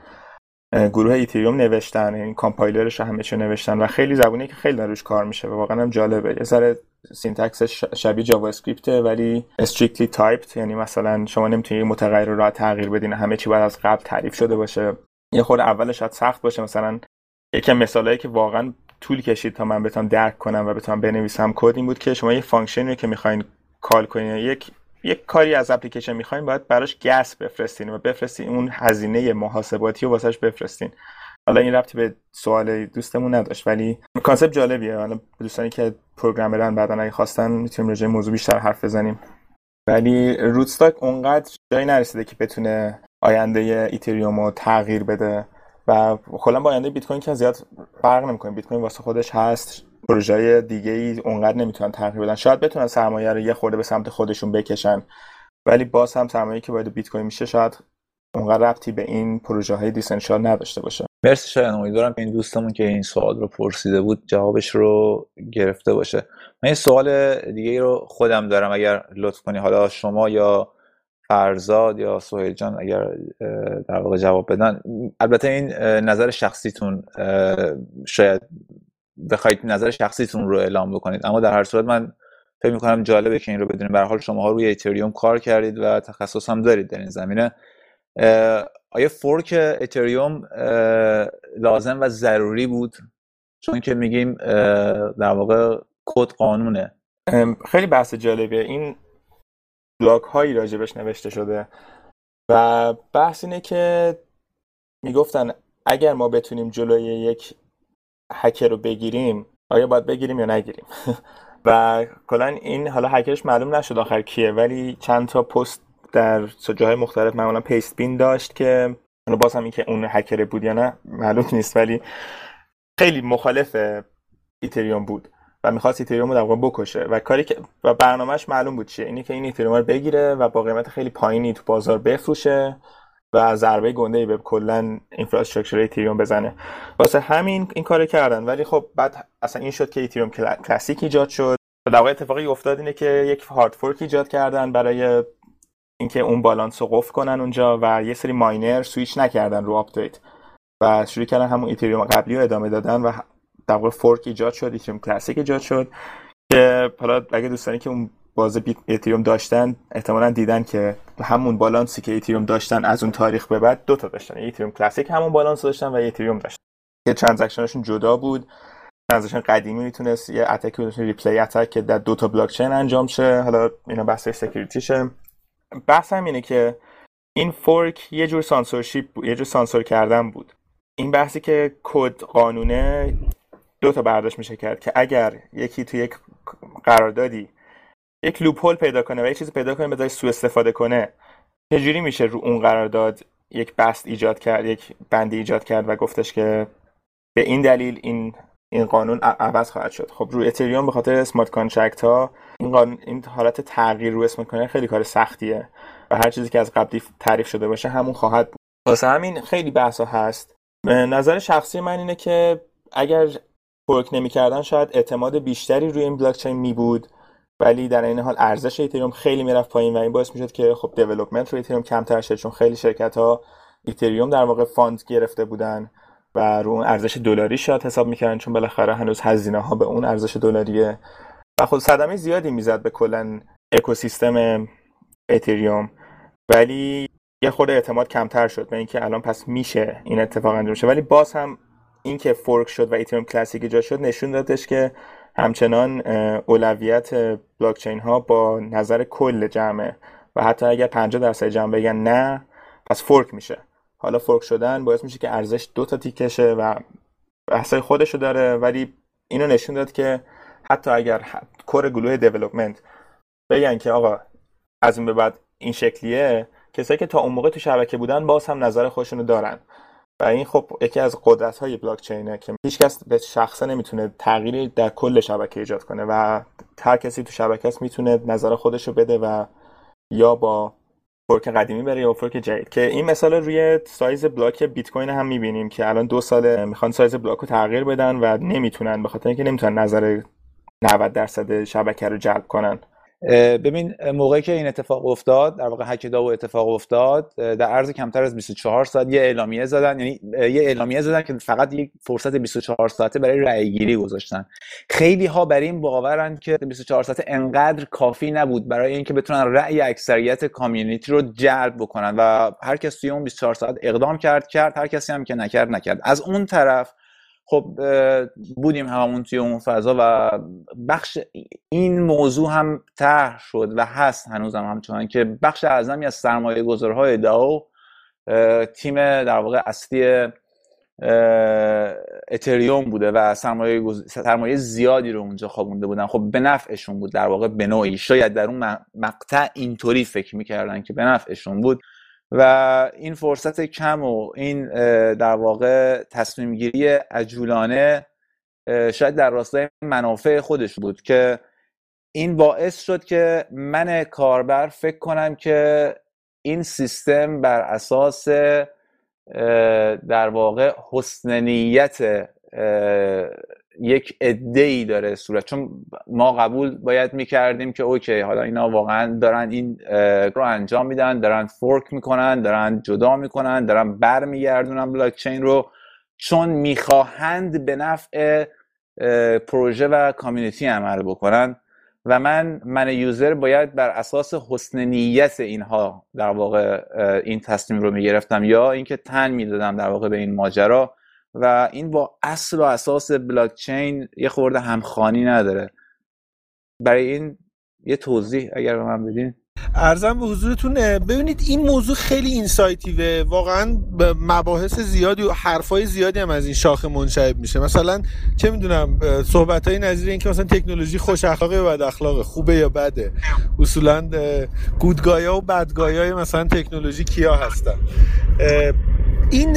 [0.72, 5.24] گروه ایتریوم نوشتن این کامپایلرش همه چی نوشتن و خیلی زبونی که خیلی روش کار
[5.24, 6.34] میشه و واقعا هم جالبه.
[6.38, 6.78] یه ذره
[7.12, 7.62] syntax
[7.94, 13.50] شبیه JavaScript ولی strictly typed یعنی مثلا شما نمی‌تونید متغیر رو تغییر بدین همه چی
[13.50, 14.92] باید از قبل تعریف شده باشه.
[15.32, 17.00] یه خود اولش شاید سخت باشه مثلا
[17.54, 21.76] یکم مثالایی که واقعا طول کشید تا من بتونم درک کنم و بتونم بنویسم کد
[21.76, 23.44] این بود که شما یه function ی که می‌خواین
[23.80, 24.70] call کنین یک
[25.04, 30.12] یک کاری از اپلیکیشن می‌خواین باید براش gas بفرستین و بفرستین اون هزینه محاسباتی رو
[30.12, 30.92] واسش بفرستین.
[31.48, 34.96] حالا این ربطی به سوال دوستمون نداشت ولی concept جالبیه.
[34.96, 39.20] حالا دوستانی که programmer ن بعدا اگه خواستن می‌تونیم راجع موضوع بیشتر حرف بزنیم.
[39.88, 45.46] ولی Rootstock اونقدر جایی نرسیده که بتونه آینده ایتریوم رو تغییر بده
[45.88, 47.56] و کلا با آینده بیت کوین که زیاد
[48.02, 48.52] فرق نمی‌کنه.
[48.52, 49.84] بیت کوین واسه خودش هست.
[50.08, 52.34] پروژه دیگه ای اونقدر نمی‌تونن تغییر بدن.
[52.34, 55.02] شاید بتونن سرمایه رو یه خورده به سمت خودشون بکشن
[55.66, 57.78] ولی باز هم سرمایه که باید بیت کوین میشه شاید
[58.34, 61.06] اونقدر ربطی به این پروژه های دیسنشال نداشته باشه.
[61.24, 61.74] مرسی شاید.
[61.74, 66.18] امیدوارم این دوستمون که این سوال رو پرسیده بود جوابش رو گرفته باشه.
[66.62, 68.72] من این سوال دیگه ای رو خودم دارم.
[68.72, 70.72] اگر لطف کنی حالا شما یا
[71.28, 73.04] فرزاد یا سهیل جان اگر
[73.88, 74.80] در واقع جواب بدن.
[75.20, 75.72] البته این
[76.08, 77.02] نظر شخصیتون
[78.06, 78.42] شاید
[79.30, 81.26] بخواید نظر شخصیتون رو اعلام بکنید.
[81.26, 82.12] اما در هر صورت من
[82.62, 83.92] فکر می‌کنم جالبه که این رو بدونیم.
[83.92, 87.54] به حال شما روی اتریوم کار کردید و تخصص هم دارید در این زمینه.
[88.90, 90.42] آیا فورک اتریوم
[91.58, 92.96] لازم و ضروری بود؟
[93.60, 94.34] چون که میگیم
[95.18, 96.94] در واقع کد قانونه.
[97.70, 98.60] خیلی بحث جالبیه.
[98.60, 98.96] این
[100.00, 101.68] بلاک هایی راجبش نوشته شده
[102.50, 104.18] و بحث اینه که
[105.04, 105.52] می‌گفتن
[105.86, 107.54] اگر ما بتونیم جلوی یک
[108.34, 110.84] هکر رو بگیریم آیا باید بگیریم یا نگیریم؟
[111.64, 116.96] و کلا این حالا هکرش معلوم نشد آخر کیه ولی چند تا پست در جاهای
[116.96, 118.96] مختلف معمولا پیست بین داشت که
[119.40, 122.00] باز هم این که اون هکر بود یا نه معلوم نیست ولی
[122.98, 123.76] خیلی مخالف
[124.62, 125.28] ایتریوم بود
[125.64, 127.00] و می‌خواست ایتریوم رو در بکشه.
[127.00, 130.48] و کاری که و برنامهش معلوم بود چیه؟ اینه که این ایتریوم رو بگیره و
[130.48, 132.76] با قیمت خیلی پایینی تو بازار بفروشه
[133.32, 136.54] و ضربه گنده ای به کلا infrastructure ایتریوم بزنه.
[136.98, 138.44] واسه همین این کارو کردن.
[138.44, 140.30] ولی خب بعد اصلا این شد که ایتریوم
[140.66, 141.56] Classic ایجاد شد.
[141.86, 145.24] در واقع اتفاقی افتاد اینه که یک hard fork ایجاد کردن برای
[146.00, 150.20] اینکه اون بالانس رو قفل کنن اونجا و یه سری miner switch نکردن رو update
[150.82, 153.12] و شروع کردن همون ایتریوم قبلی رو ادامه دادن و
[153.66, 155.88] در واقع fork ایجاد شد ایتریوم Classic ایجاد شد.
[156.52, 162.12] که حالا اگه دوستانی که اون باز ایتریوم داشتن احتمالا دیدن که همون بالانسی که
[162.12, 164.38] ایتریوم داشتن از اون تاریخ به بعد دو تا داشتن.
[164.38, 166.62] ایتریوم Classic همون بالانس داشتن و ایتریوم داشتن.
[167.08, 168.46] که transaction شون جدا بود.
[169.10, 173.42] transaction قدیمی می‌تونست یه attack replay attack که در دو تا بلاک چین انجام شه.
[173.42, 175.10] حالا اینا بحث security شه
[175.86, 176.76] بحث هم اینه که
[177.36, 180.52] این fork یه جور سانسورشیپ یه جور سانسور کردن بود.
[180.98, 183.14] این بحثی که کد قانونه
[183.80, 186.14] دو تا برداشت میشه کرد که اگر یکی تو یک
[186.84, 187.48] قراردادی
[188.22, 191.12] یک loophole پیدا کنه و یک چیزی پیدا کنه به سوء استفاده کنه.
[191.72, 196.32] چجوری میشه رو اون قرارداد یک بست ایجاد کرد یک بندی ایجاد کرد و گفتش
[196.32, 196.66] که
[197.36, 198.34] به این دلیل این
[198.72, 202.30] این قانون عوض خواهد شد؟ خب روی اتریوم به خاطر smart contract ها
[202.60, 205.68] این قانون این حالت تغییر رو smart contract خیلی کار سختیه
[206.10, 208.56] و هر چیزی که از قبلی تعریف شده باشه همون خواهد بود.
[208.88, 210.54] واسه همین خیلی بحثا هست.
[210.86, 212.60] نظر شخصی من اینه که
[212.92, 213.28] اگر
[213.90, 217.06] fork نمی‌کردن شاید اعتماد بیشتری روی این بلاک چین می بود
[217.62, 220.92] ولی در این حال ارزش ایتریوم خیلی می‌رفت پایین و این باعث می‌شد که خب
[220.96, 223.40] development رو ایتریوم کمتر شه چون خیلی شرکت ها
[223.84, 225.90] ایتریوم در واقع fund گرفته بودن
[226.34, 230.04] و رو اون ارزش دلاری شاد حساب می‌کردن چون بالاخره هنوز هزینه ها به اون
[230.04, 230.98] ارزش دلاریه.
[231.60, 233.40] و خود صدمه زیادی می‌زد به کلا
[233.72, 234.68] اکوسیستم
[235.28, 235.90] اتریوم
[236.54, 237.08] ولی
[237.42, 240.86] یه خود اعتماد کمتر شد به اینکه الان پس میشه این اتفاق انجام شه.
[240.86, 241.58] ولی باز هم
[242.02, 244.92] اینکه fork شد و اتریوم Classic ایجاد شد نشون دادش که
[245.36, 246.00] همچنان
[246.46, 249.96] اولویت بلاکچین ها با نظر کل جمعه
[250.36, 252.44] و حتی اگر 50 درصد جمع بگن نه
[252.86, 253.58] پس fork میشه.
[253.98, 256.74] حالا fork شدن باعث میشه که ارزش دو تا تیکه شه و
[257.46, 258.92] بحثای خودشو داره ولی
[259.28, 260.20] اینو نشون داد که
[260.62, 261.26] حتی اگر
[261.66, 262.82] core گروه development
[263.50, 264.20] بگن که آقا
[264.82, 268.46] از این به بعد این شکلیه کسایی که تا اون موقع تو شبکه بودن باز
[268.46, 269.58] هم نظر خودشونو دارن.
[270.22, 274.14] و این خب یکی از قدرت های بلاک چینه که هیچ کس به شخصه نمی‌تونه
[274.18, 276.40] تغییری در کل شبکه ایجاد کنه و
[276.80, 279.44] هر کسی تو شبکه است می‌تونه نظر خودشو بده و
[280.12, 280.72] یا با
[281.30, 282.68] fork قدیمی بره یا fork جدید.
[282.68, 286.90] که این مثال روی سایز block بیت کوین هم می‌بینیم که الان دو ساله می‌خوان
[286.90, 290.20] سایز block رو تغییر بدن و نمی‌تونن به خاطر اینکه نمی‌تونن نظر
[290.82, 292.78] 90 درصد شبکه رو جلب کنن.
[293.30, 298.22] ببین موقعی که این اتفاق افتاد در واقع هک داو اتفاق افتاد در عرض کمتر
[298.22, 302.88] از 24 ساعت یه اعلامیه زدن یعنی یه اعلامیه زدن که فقط یک فرصت 24
[302.88, 304.46] ساعته برای رأی گیری گذاشتن.
[304.90, 309.80] خیلی ها بر این باورن که 24 ساعته انقدر کافی نبود برای اینکه بتونن رأی
[309.80, 314.86] اکثریت کامیونیتی رو جلب بکنن و هر کسی اون 24 ساعت اقدام کرد کرد هر
[314.86, 316.00] کسی هم که نکرد نکرد.
[316.04, 316.94] از اون طرف
[317.52, 317.80] خب
[318.56, 320.30] بودیم هممون توی اون فضا و
[320.88, 321.18] بخش
[321.68, 326.62] این موضوع هم طرح شد و هست هنوز هم همچنان که بخش اعظمی از سرمایه
[326.62, 327.68] گذارهای داو
[328.76, 330.28] تیم در واقع اصلی
[332.30, 336.06] اتریوم بوده و سرمایه, سرمایه زیادی رو اونجا خوابونده بودن.
[336.06, 337.98] خب به نفعشون بود در واقع به نوعی.
[337.98, 341.80] شاید در اون مقطع اینطوری فکر می‌کردن که به نفعشون بود.
[342.34, 344.68] و این فرصت کم و این
[345.14, 348.06] در واقع تصمیم گیری عجولانه
[348.94, 351.38] شاید در راستای منافع خودش بود که
[352.12, 355.94] این باعث شد که من کاربر فکر کنم که
[356.42, 358.28] این سیستم بر اساس
[360.08, 362.28] در واقع حسن نیت
[363.80, 365.44] یک عده ای داره صورت.
[365.44, 365.70] چون
[366.06, 369.78] ما قبول باید می‌کردیم که اوکی حالا اینا واقعا دارن این
[370.34, 375.70] رو انجام میدن دارن fork می‌کنن دارن جدا می‌کنن دارن برمیگردونن بلاک چین رو.
[376.16, 378.44] چون می‌خواهند به نفع
[379.48, 381.56] پروژه و community عمل بکنن.
[382.04, 386.82] و من من user باید بر اساس حسن نیت اینها در واقع
[387.24, 390.94] این تصمیم رو می‌گرفتم یا اینکه تن می‌دادم در واقع به این ماجرا.
[391.34, 395.70] و این با اصل و اساس بلاک چین یه خورده همخوانی نداره.
[396.80, 397.38] برای این
[397.84, 399.34] یه توضیح اگر به من بدین.
[399.74, 403.24] ارزم به حضورتون ببینید این موضوع خیلی اینسایتیوه.
[403.28, 403.78] واقعا
[404.20, 407.60] مباحث زیادی و حرفای زیادی هم از این شاخه منشعب میشه.
[407.60, 408.02] مثلا
[408.36, 412.54] چه می‌دونم صحبت های نظیر این که مثلا تکنولوژی خوش اخلاقه یا بد اخلاقه خوبه
[412.54, 413.12] یا بده.
[413.58, 414.10] اصولا
[414.78, 417.78] گودگایا و بدگایا مثلا تکنولوژی کیا هستن؟
[419.30, 419.56] این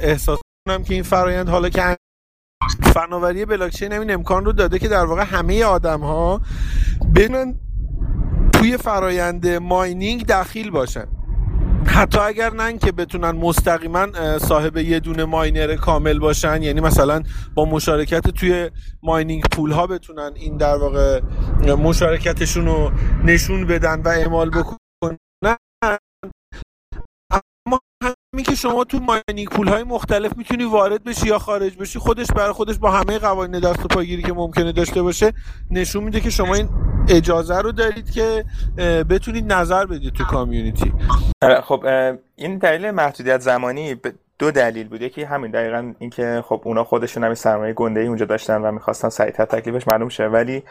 [0.00, 1.96] احساس کنم که این فرایند حالا که
[2.94, 6.40] فناوری بلاکچین این امکان رو داده که در واقع همه آدم ها
[7.14, 7.54] بتونن
[8.52, 11.06] توی فرایند ماینینگ دخیل باشن.
[11.86, 14.06] حتی اگر نه که بتونن مستقیما
[14.38, 17.22] صاحب یه دونه ماینر کامل باشن یعنی مثلا
[17.54, 18.70] با مشارکت توی
[19.02, 21.20] ماینینگ پول ها بتونن این در واقع
[21.76, 22.90] مشارکتشون رو
[23.24, 24.87] نشون بدن و اعمال بکنن
[28.38, 32.26] همین که شما تو ماینینگ پول های مختلف می‌تونی وارد بشی یا خارج بشی خودش
[32.26, 35.32] برای خودش با همه قوانین دست و پاگیری که ممکنه داشته باشه
[35.70, 36.68] نشون میده که شما این
[37.08, 38.44] اجازه رو دارید که
[39.10, 40.92] بتونید نظر بدید تو کامیونیتی.
[41.42, 41.84] آره، خب
[42.36, 43.96] این دلیل محدودیت زمانی
[44.38, 45.02] دو دلیل بود.
[45.02, 49.44] یکی همین دقیقا اینکه خب اونا خودشون همین سرمایه گنده اونجا داشتن و می‌خواستن سریعتر
[49.44, 50.26] تکلیفش معلوم شه.
[50.26, 50.62] ولی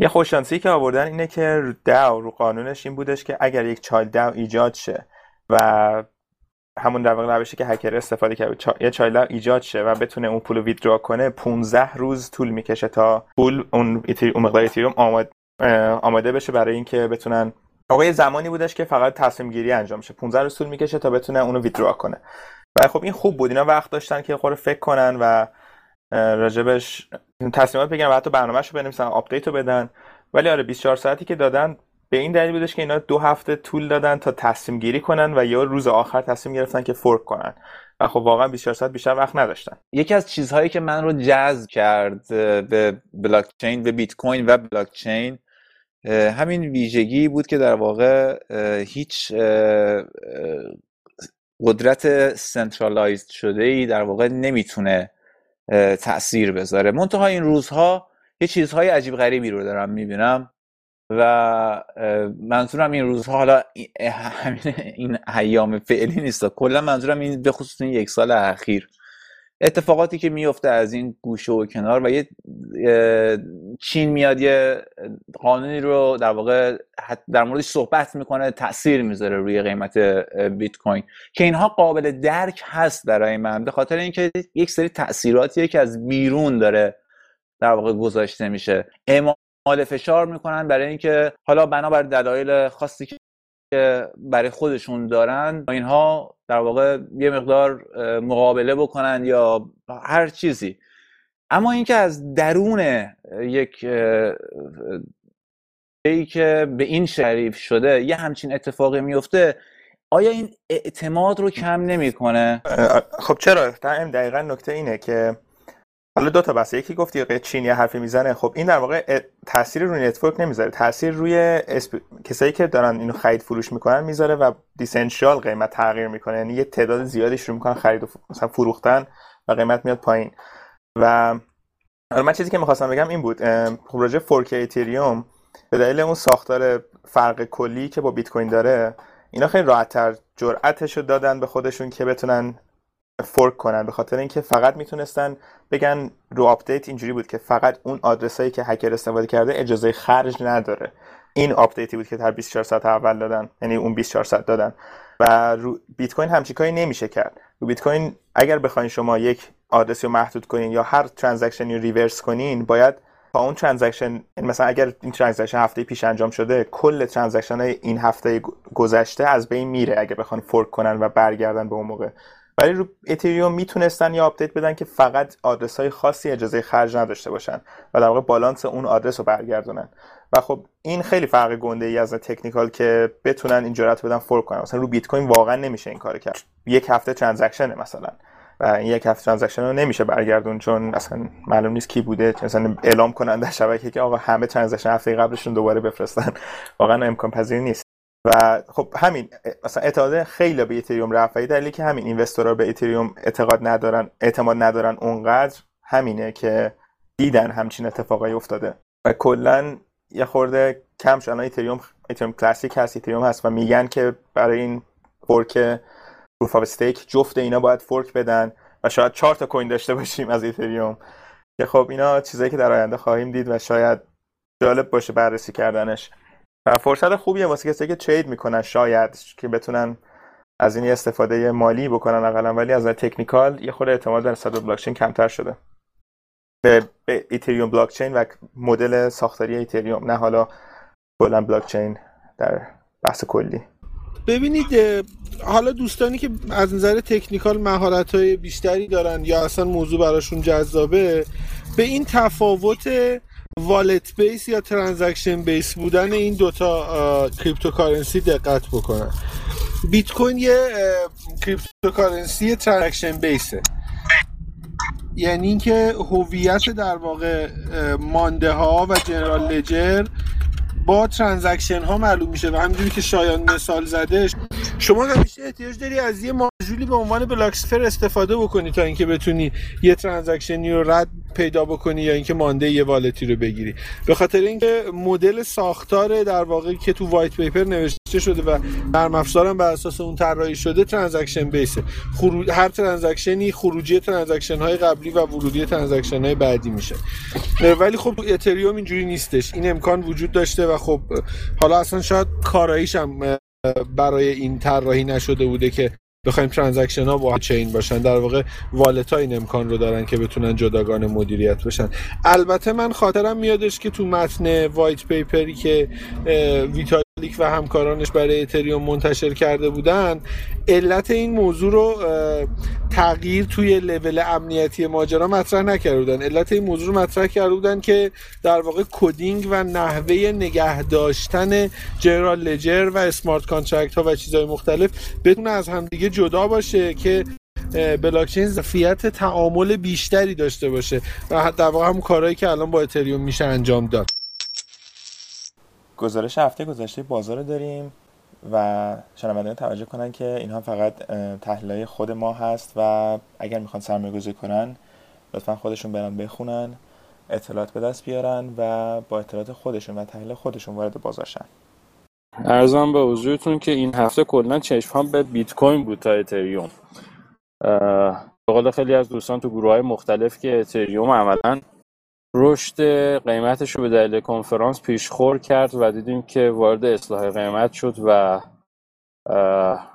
[0.00, 4.10] یه خوششانسی که آوردن اینه که داو رو قانونش این بودش که اگر یک چایلد
[4.10, 5.06] داو ایجاد شه
[5.50, 6.04] و
[6.78, 10.40] همون در واقع روشی که هکر استفاده کرد یه child ایجاد شه و بتونه اون
[10.40, 15.32] پول withdraw کنه 15 روز طول می‌کشه تا پول اون, اون مقدار اتریوم آماد...
[16.02, 17.52] آماده بشه برای اینکه بتونن
[17.90, 20.14] آقا یه زمانی بودش که فقط تصمیم گیری انجام شه.
[20.14, 22.20] 15 روز طول می‌کشه تا بتونه اونو withdraw کنه.
[22.78, 23.50] و خب این خوب بود.
[23.50, 25.46] اینا وقت داشتن که خود فکر کنن و
[26.12, 27.08] راجبش
[27.52, 29.90] تصمیمات بگیرن و حتی برنامه‌شو بنویسن update رو بدن.
[30.34, 31.76] ولی آره 24 ساعتی که دادن
[32.10, 35.44] به این دلیل بودش که اینا دو هفته طول دادن تا تصمیم گیری کنن و
[35.44, 37.54] یا روز آخر تصمیم گرفتن که fork کنن.
[38.00, 39.76] و خب واقعا 24 ساعت بیشتر وقت نداشتن.
[39.92, 42.28] یکی از چیزهایی که من رو جذب کرد
[42.68, 45.38] به بلاک چین به بیت کوین و بلاک چین
[46.08, 48.38] همین ویژگی بود که در واقع
[48.84, 49.32] هیچ
[51.60, 55.10] قدرت centralized شده ای در واقع نمی‌تونه
[56.02, 56.90] تاثیر بذاره.
[56.90, 58.08] منتها این روزها
[58.40, 60.50] یه چیزهای عجیب غریبی رو دارم می‌بینم.
[61.10, 61.84] و
[62.40, 63.62] منظورم این روزها حالا
[64.96, 66.48] این ایام فعلی نیست.
[66.48, 68.88] کلا منظورم این به خصوص این یک سال اخیر.
[69.60, 72.28] اتفاقاتی که میفته از این گوشه و کنار و یه
[73.80, 74.82] چین میاد یه
[75.38, 76.76] قانونی رو در واقع
[77.32, 79.98] در موردش صحبت می‌کنه تاثیر می‌ذاره روی قیمت
[80.48, 81.02] بیت کوین.
[81.32, 86.06] که اینها قابل درک هست برای من به خاطر اینکه یک سری تاثیراتیه که از
[86.06, 86.96] بیرون داره
[87.60, 88.86] در واقع گذاشته میشه.
[89.68, 96.58] اعمال فشار می‌کنن برای اینکه حالا بنابر دلایل خاصی که برای خودشون دارن اینها در
[96.58, 97.84] واقع یه مقدار
[98.20, 99.70] مقابله بکنن یا
[100.02, 100.78] هر چیزی.
[101.50, 103.06] اما اینکه از درون
[103.40, 103.84] یک
[106.06, 109.56] ای که به این شریف شده یه همچین اتفاقی میفته
[110.10, 112.62] آیا این اعتماد رو کم نمی‌کنه؟
[113.18, 115.36] خب چرا؟ دقیقا نکته اینه که
[116.18, 118.34] حالا دو تا بحث یکی گفتی چین یه حرفی می‌زنه.
[118.34, 120.70] خب این در واقع تاثیر روی network نمی‌ذاره.
[120.70, 121.36] تاثیر روی
[121.68, 122.00] اسپ...
[122.24, 126.36] کسایی که دارن اینو خرید فروش می‌کنن می‌ذاره و دیسنشیال قیمت تغییر می‌کنه.
[126.36, 129.06] یعنی یه تعداد زیادی شروع می‌کنن خرید و مثلا فروختن
[129.48, 130.30] و قیمت میاد پایین.
[130.96, 131.34] و
[132.10, 133.44] من چیزی که می‌خواستم بگم این بود
[133.86, 135.24] خب راجع fork اتریوم
[135.70, 138.94] به دلیل اون ساختار فرق کلی که با بیت کوین داره
[139.30, 142.58] اینا خیلی راحتتر جرأتش رو دادن به خودشون که بتونن
[143.24, 145.36] fork کنن به خاطر اینکه فقط می‌تونستن
[145.70, 150.42] بگن رو update اینجوری بود که فقط اون آدرسایی که هکر استفاده کرده اجازه خرج
[150.42, 150.92] نداره.
[151.34, 154.74] این update ی بود که در 24 ساعت اول دادن یعنی اون 24 ساعت دادن.
[155.20, 157.40] و رو بیت کوین همچین کاری نمیشه کرد.
[157.60, 161.74] رو بیت کوین اگر بخواین شما یک آدرسی رو محدود کنین یا هر transaction ی
[161.74, 162.94] رو reverse کنین باید
[163.32, 167.78] با اون transaction یعنی مثلا اگر این transaction هفته پیش انجام شده کل transaction های
[167.82, 168.42] این هفته
[168.74, 172.08] گذشته از بین میره اگه بخوان fork کنن و برگردن به اون موقع.
[172.58, 177.30] ولی رو اتریوم می‌تونستن یا update بدن که فقط آدرس های خاصی اجازه خرج نداشته
[177.30, 177.60] باشن
[177.94, 179.88] و در واقع بالانس اون آدرس رو برگردونن.
[180.36, 184.44] و خب این خیلی فرق گنده ای از technical که بتونن این جرات بدن fork
[184.44, 184.60] کنن.
[184.60, 186.42] مثلا رو بیت کوین واقعا نمیشه این کار کرد.
[186.66, 188.08] یک هفته transaction ه مثلا.
[188.60, 192.34] و این یک هفته transaction رو نمیشه برگردون چون اصلا معلوم نیست کی بوده.
[192.42, 196.32] مثلا اعلام کنن در شبکه که آقا همه transaction هفته قبلشون دوباره بفرستن.
[196.80, 197.87] واقعا امکان پذیر نیست.
[198.24, 199.30] و خب همین
[199.64, 203.66] مثلا اعتقاد خیلی به اتریوم رفت و دلیلی که همین investor ها به اتریوم اعتقاد
[203.66, 206.74] ندارن اعتماد ندارن اونقدر همینه که
[207.18, 208.74] دیدن همچین اتفاقایی افتاده.
[209.06, 209.76] و کلا
[210.10, 214.82] یه خورده کم شد اتریوم اتریوم کلاسیک هست اتریوم هست و میگن که برای این
[215.26, 215.58] fork
[216.40, 218.52] proof of stake جفت اینا باید fork بدن
[218.84, 220.96] و شاید چهار تا coin داشته باشیم از اتریوم
[221.60, 224.00] که خب اینا چیزایی که در آینده خواهیم دید و شاید
[224.62, 226.10] جالب باشه بررسی کردنش.
[226.76, 229.96] فرصت خوبیه واسه کسی که ترید می‌کنن شاید که بتونن
[230.60, 234.94] از این استفاده مالی بکنن اقلا ولی از تکنیکال یه خورده اعتماد در صد بلاکچین
[234.94, 235.56] کمتر شده.
[236.62, 236.88] به,
[237.30, 238.24] ایتریوم بلاکچین و
[238.56, 240.48] مدل ساختاری ایتریوم نه حالا
[241.22, 241.98] کلا بلاکچین
[242.38, 242.66] در
[243.02, 243.62] بحث کلی.
[244.26, 244.66] ببینید
[245.44, 251.26] حالا دوستانی که از نظر تکنیکال مهارت های بیشتری دارن یا اصلا موضوع براشون جذابه
[251.76, 252.88] به این تفاوت
[253.58, 259.10] wallet base یا transaction base بودن این دوتا cryptocurrency دقت بکنن.
[259.90, 260.68] بیت کوین یه
[261.42, 263.62] cryptocurrency transaction base ه
[265.16, 267.48] یعنی اینکه هویت در واقع
[267.96, 270.06] مانده ها و general ledger
[270.88, 274.28] با transaction ها معلوم میشه و همینجوری که شایان مثال زده
[274.78, 279.06] شما همیشه احتیاج داری از یه ماژولی به عنوان block explorer استفاده بکنی تا اینکه
[279.06, 283.36] بتونی یه transaction ی رو رد پیدا بکنی یا اینکه مانده یه wallet ی رو
[283.36, 283.74] بگیری.
[284.06, 288.58] به خاطر اینکه مدل ساختار در واقع که تو white paper نوشته شده و
[288.92, 291.82] نرم افزارم بر اساس اون طراحی شده transaction base ه.
[292.16, 296.94] خروج هر transaction ی خروجی transaction های قبلی و ورودی transaction های بعدی میشه.
[297.80, 299.54] ولی خب اتریوم اینجوری نیستش.
[299.54, 301.00] این امکان وجود داشته و خب
[301.60, 303.38] حالا اصلا شاید کاراییش هم
[303.96, 305.92] برای این طراحی نشده بوده که
[306.26, 307.98] بخوایم transaction ها با chain باشن.
[307.98, 308.42] در واقع
[308.72, 311.88] wallet ها این امکان رو دارن که بتونن جداگانه مدیریت بشن.
[312.24, 315.88] البته من خاطرم میادش که تو متن white paper ی که
[316.72, 317.02] ویتالیک
[317.38, 320.20] و همکارانش برای اتریوم منتشر کرده بودن
[320.68, 321.94] علت این موضوع رو
[322.90, 326.22] تغییر توی لول امنیتی ماجرا مطرح نکرده بودن.
[326.22, 328.10] علت این موضوع رو مطرح کرده بودن که
[328.42, 334.44] در واقع coding و نحوه نگه داشتن general ledger و smart contract ها و چیزهای
[334.44, 334.90] مختلف
[335.24, 337.24] بتونه از همدیگه جدا باشه که
[338.02, 341.00] بلاکچین ظرفیت تعامل بیشتری داشته باشه
[341.30, 344.10] و در واقع همون کارهایی که الان با اتریوم میشه انجام داد.
[345.98, 347.92] گزارش هفته گذشته بازار رو داریم
[348.52, 350.94] و شنوندگان توجه کنن که اینها فقط
[351.40, 354.76] تحلیل خود ما هست و اگر می‌خوان سرمایه گذاری کنن
[355.34, 356.74] لطفا خودشون برن بخونن
[357.30, 361.44] اطلاعات به دست بیارن و با اطلاعات خودشون و تحلیل خودشون وارد بازار شن.
[362.44, 366.70] ارزم به حضورتون که این هفته کلا چشم به بیت کوین بود تا اتریوم.
[368.46, 371.60] به خیلی از دوستان تو گروه های مختلف که اتریوم عملا
[372.36, 372.82] رشد
[373.28, 378.40] قیمتش رو به دلیل کنفرانس پیشخور کرد و دیدیم که وارد اصلاح قیمت شد و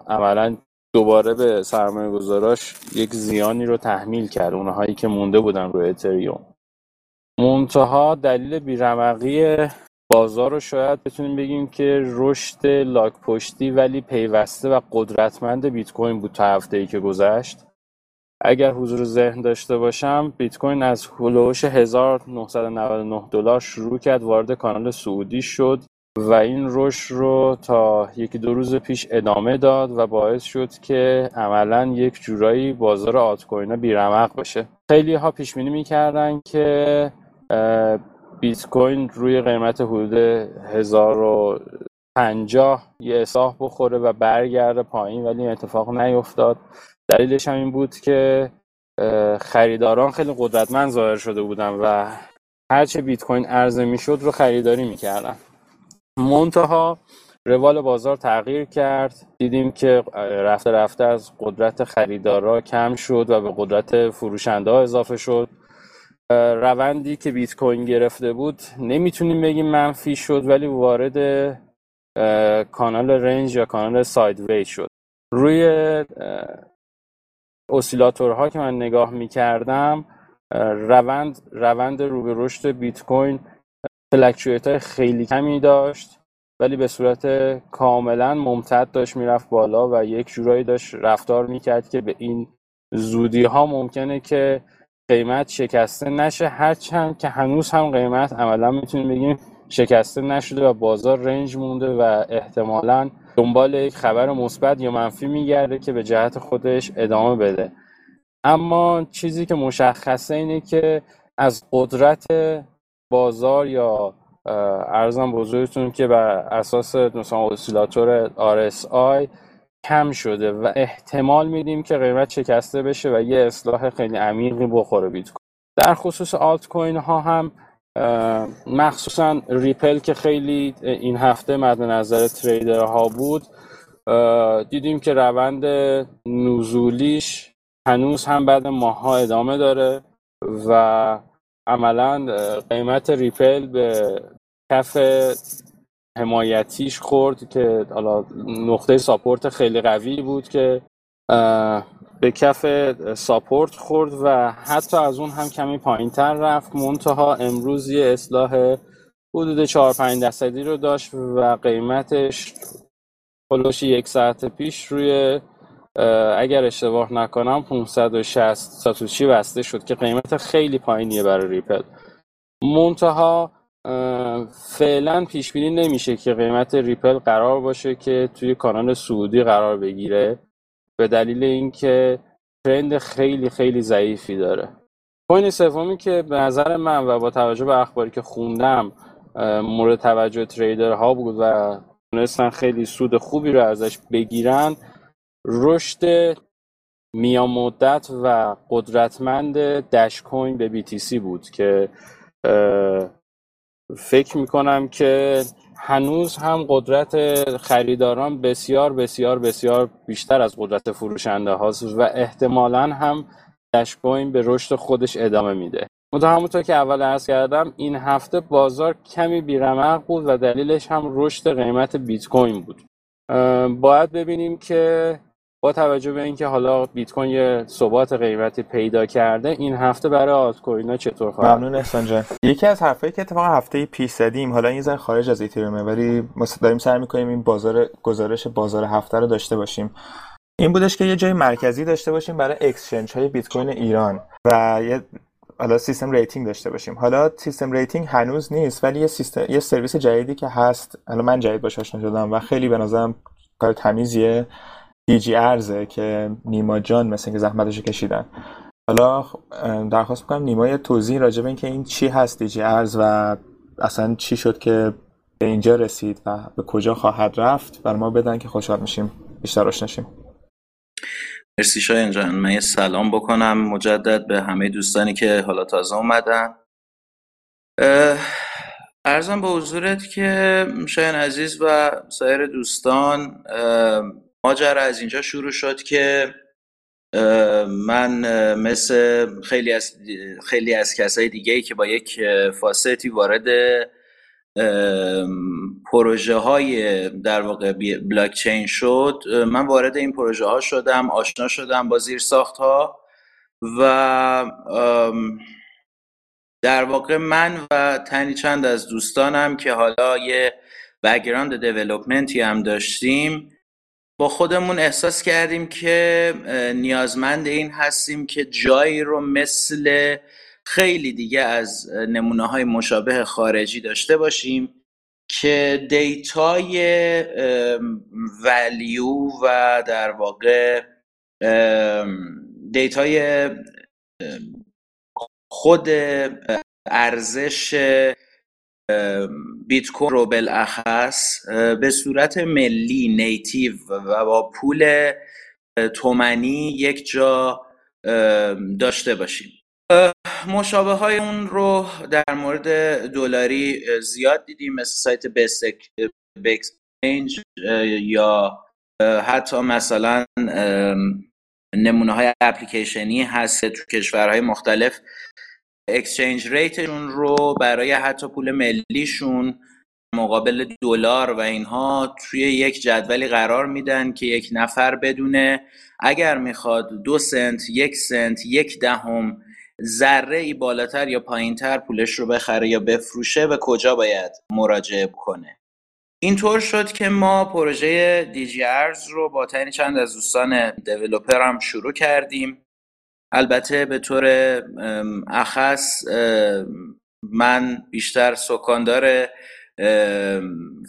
[0.07, 0.57] عملا
[0.95, 6.45] دوباره به سرمایه گذاراش یک زیانی رو تحمیل کرد اونهایی که مونده بودن روی اتریوم.
[7.39, 9.67] منتها دلیل بیرمقی
[10.11, 16.19] بازار رو شاید بتونیم بگیم که رشد لاک پشتی ولی پیوسته و قدرتمند بیت کوین
[16.19, 17.59] بود تا هفته ای که گذشت.
[18.43, 24.91] اگر حضور ذهن داشته باشم بیت کوین از هلوش 1999 دلار شروع کرد وارد کانال
[24.91, 25.79] سعودی شد
[26.17, 31.29] و این رشد رو تا یکی دو روز پیش ادامه داد و باعث شد که
[31.35, 34.67] عملا یک جورایی بازار آلت کوین بیرمق بشه.
[34.91, 37.11] خیلی ها پیش بینی می‌کردن که
[38.39, 46.57] بیت کوین روی قیمت حدود 1050 یه اصلاح بخوره و برگرده پایین ولی اتفاق نیفتاد.
[47.09, 48.51] دلیلش هم این بود که
[49.41, 52.11] خریداران خیلی قدرتمند ظاهر شده بودن و
[52.71, 55.35] هرچه بیت کوین عرضه می‌شد رو خریداری می‌کردن.
[56.19, 56.99] منتها
[57.47, 59.15] روال بازار تغییر کرد.
[59.39, 65.17] دیدیم که رفته رفته از قدرت خریدارا کم شد و به قدرت فروشنده ها اضافه
[65.17, 65.49] شد.
[66.31, 71.17] روندی که بیت کوین گرفته بود نمی‌تونیم بگیم منفی شد ولی وارد
[72.71, 74.87] کانال رنج یا کانال ساید شد.
[75.33, 75.65] روی
[77.69, 80.05] اسیلاتورها که من نگاه می‌کردم
[80.73, 83.39] روند روند رو به رشد بیت کوین
[84.13, 86.19] فلکچویت خیلی کمی داشت
[86.59, 87.27] ولی به صورت
[87.71, 92.47] کاملا ممتد داشت می‌رفت بالا و یک جورایی داشت رفتار می‌کرد که به این
[92.93, 94.61] زودی ها ممکنه که
[95.09, 96.47] قیمت شکسته نشه.
[96.47, 99.39] هرچند که هنوز هم قیمت عملا می‌تونیم بگیم
[99.69, 105.79] شکسته نشده و بازار رنج مونده و احتمالا دنبال یک خبر مثبت یا منفی میگرده
[105.79, 107.71] که به جهت خودش ادامه بده.
[108.43, 111.01] اما چیزی که مشخصه اینه که
[111.37, 112.25] از قدرت
[113.11, 114.13] بازار یا
[114.45, 119.27] ارزم بزرگتون که بر اساس مثلا اسیلاتور RSI
[119.85, 125.09] کم شده و احتمال میدیم که قیمت شکسته بشه و یه اصلاح خیلی عمیقی بخوره
[125.09, 125.43] بیت کوین.
[125.77, 127.51] در خصوص آلت کوین ها هم
[128.67, 133.43] مخصوصا ریپل که خیلی این هفته مد نظر trader ها بود
[134.69, 135.65] دیدیم که روند
[136.27, 137.53] نزولیش
[137.87, 140.01] هنوز هم بعد ماها ادامه داره
[140.67, 141.19] و
[141.67, 142.25] عملا
[142.69, 144.21] قیمت ریپل به
[144.71, 144.97] کف
[146.17, 150.81] حمایتیش خورد که حالا نقطه support خیلی قوی بود که
[152.21, 152.65] به کف
[153.13, 156.75] support خورد و حتی از اون هم کمی پایین تر رفت.
[156.75, 158.77] منتها امروز یه اصلاح
[159.35, 162.53] حدود 4 5 درصدی رو داشت و قیمتش
[163.49, 165.39] پلوش یک ساعت پیش روی
[166.37, 171.81] اگر اشتباه نکنم 560 ساتوشی بسته شد که قیمت خیلی پایینیه برای ریپل.
[172.63, 173.51] منتها
[174.77, 180.39] فعلا پیش بینی نمیشه که قیمت ریپل قرار باشه که توی کانال سعودی قرار بگیره.
[180.99, 182.19] به دلیل اینکه
[182.65, 184.69] ترند خیلی خیلی ضعیفی داره.
[185.31, 188.91] کوین سومی که به نظر من و با توجه به اخباری که خوندم
[189.63, 191.77] مورد توجه تریدرها بود و
[192.11, 194.75] تونستن خیلی سود خوبی رو ازش بگیرن
[195.45, 196.33] رشد
[197.15, 199.57] میان مدت و قدرتمند
[199.89, 201.89] دش کوین به BTC بود که
[203.97, 205.43] فکر می‌کنم که
[205.85, 207.13] هنوز هم قدرت
[207.57, 213.25] خریداران بسیار بسیار بسیار بیشتر از قدرت فروشنده هاست و احتمالا هم
[213.73, 215.87] دش کوین به رشد خودش ادامه میده.
[216.13, 221.11] منتها همونطور که اول عرض کردم این هفته بازار کمی بیرمق بود و دلیلش هم
[221.15, 222.81] رشد قیمت بیت کوین بود
[223.81, 225.19] باید ببینیم که
[225.63, 230.33] با توجه به اینکه حالا بیت کوین یه ثبات قیمتی پیدا کرده این هفته برای
[230.33, 232.25] آلت کوین ها چطور خواهد ممنون احسان جان.
[232.43, 236.29] یکی از حرفایی که اتفاقا هفته پیش زدیم حالا این ضمن خارج از اتریومه ولی
[236.35, 239.95] ما داریم سعی می‌کنیم این بازار گزارش بازار هفته رو داشته باشیم.
[240.59, 244.79] این بودش که یه جای مرکزی داشته باشیم برای exchange های بیت کوین ایران و
[244.83, 245.01] یه
[245.59, 246.99] حالا سیستم rating داشته باشیم.
[246.99, 251.39] حالا سیستم rating هنوز نیست ولی یه سیستم یه سرویس جدیدی که هست حالا من
[251.39, 253.13] جدید باش آشنا شدم و خیلی به
[253.59, 254.45] کار تمیزیه.
[255.09, 258.25] دیجی ارزه که نیما جان مثل که زحمتش کشیدن.
[258.87, 259.25] حالا
[259.91, 263.37] درخواست می‌کنم نیما یه توضیح راجع به اینکه این چی هست دیجی ارز و
[263.79, 264.93] اصلا چی شد که
[265.37, 267.81] به اینجا رسید و به کجا خواهد رفت.
[267.81, 270.07] بر ما بدن که خوشحال میشیم بیشتر آشناشیم
[271.59, 272.35] مرسی شاین جان.
[272.35, 276.55] من یه سلام بکنم مجدد به همه دوستانی که حالا تازه اومدن.
[279.05, 283.43] ارزم به حضورت که شاین عزیز و سایر دوستان
[284.45, 286.35] ماجرا از اینجا شروع شد که
[287.67, 289.95] من مثل خیلی از
[290.45, 292.19] خیلی از کسای دیگه ای که با یک
[292.61, 293.47] فاستی وارد
[295.91, 301.89] پروژه های در واقع بلاک چین شد من وارد این پروژه ها شدم آشنا شدم
[301.89, 302.99] با زیر ساخت ها
[303.79, 304.51] و
[306.61, 310.53] در واقع من و تنی چند از دوستانم که حالا یه
[311.03, 313.52] background development ی هم داشتیم
[314.17, 316.33] با خودمون احساس کردیم که
[316.75, 320.17] نیازمند این هستیم که جایی رو مثل
[320.65, 324.83] خیلی دیگه از نمونه های مشابه خارجی داشته باشیم
[325.27, 326.77] که data
[328.43, 330.83] ی value و در واقع
[332.71, 333.49] دیتای
[335.51, 335.89] خود
[336.85, 337.75] ارزش
[339.67, 341.49] بیت کوین رو بالاخص
[341.81, 345.11] به صورت ملی نیتیو و با پول
[345.93, 347.61] تومنی یک جا
[348.79, 349.51] داشته باشیم.
[350.47, 352.67] مشابه های اون رو در مورد
[353.11, 355.27] دلاری زیاد دیدیم مثل سایت
[356.43, 357.41] بکسچنج
[358.01, 358.59] یا
[358.99, 360.25] حتی مثلا
[361.75, 364.99] نمونه های اپلیکیشنی هست تو کشورهای مختلف
[365.89, 369.59] اکسچنج ریتشون رو برای حتی پول ملیشون
[370.15, 375.61] مقابل دلار و اینها توی یک جدولی قرار میدن که یک نفر بدونه
[375.99, 379.41] اگر می‌خواد دو سنت یک سنت یک دهم
[379.81, 385.57] ذره ای بالاتر یا پایینتر پولش رو بخره یا بفروشه به کجا باید مراجعه کنه
[386.23, 391.59] اینطور شد که ما پروژه دیجی ارز رو با تعیین چند از دوستان دیولوپر هم
[391.59, 392.62] شروع کردیم.
[393.33, 394.25] البته به طور
[395.27, 396.07] اخص
[397.23, 399.27] من بیشتر سکاندار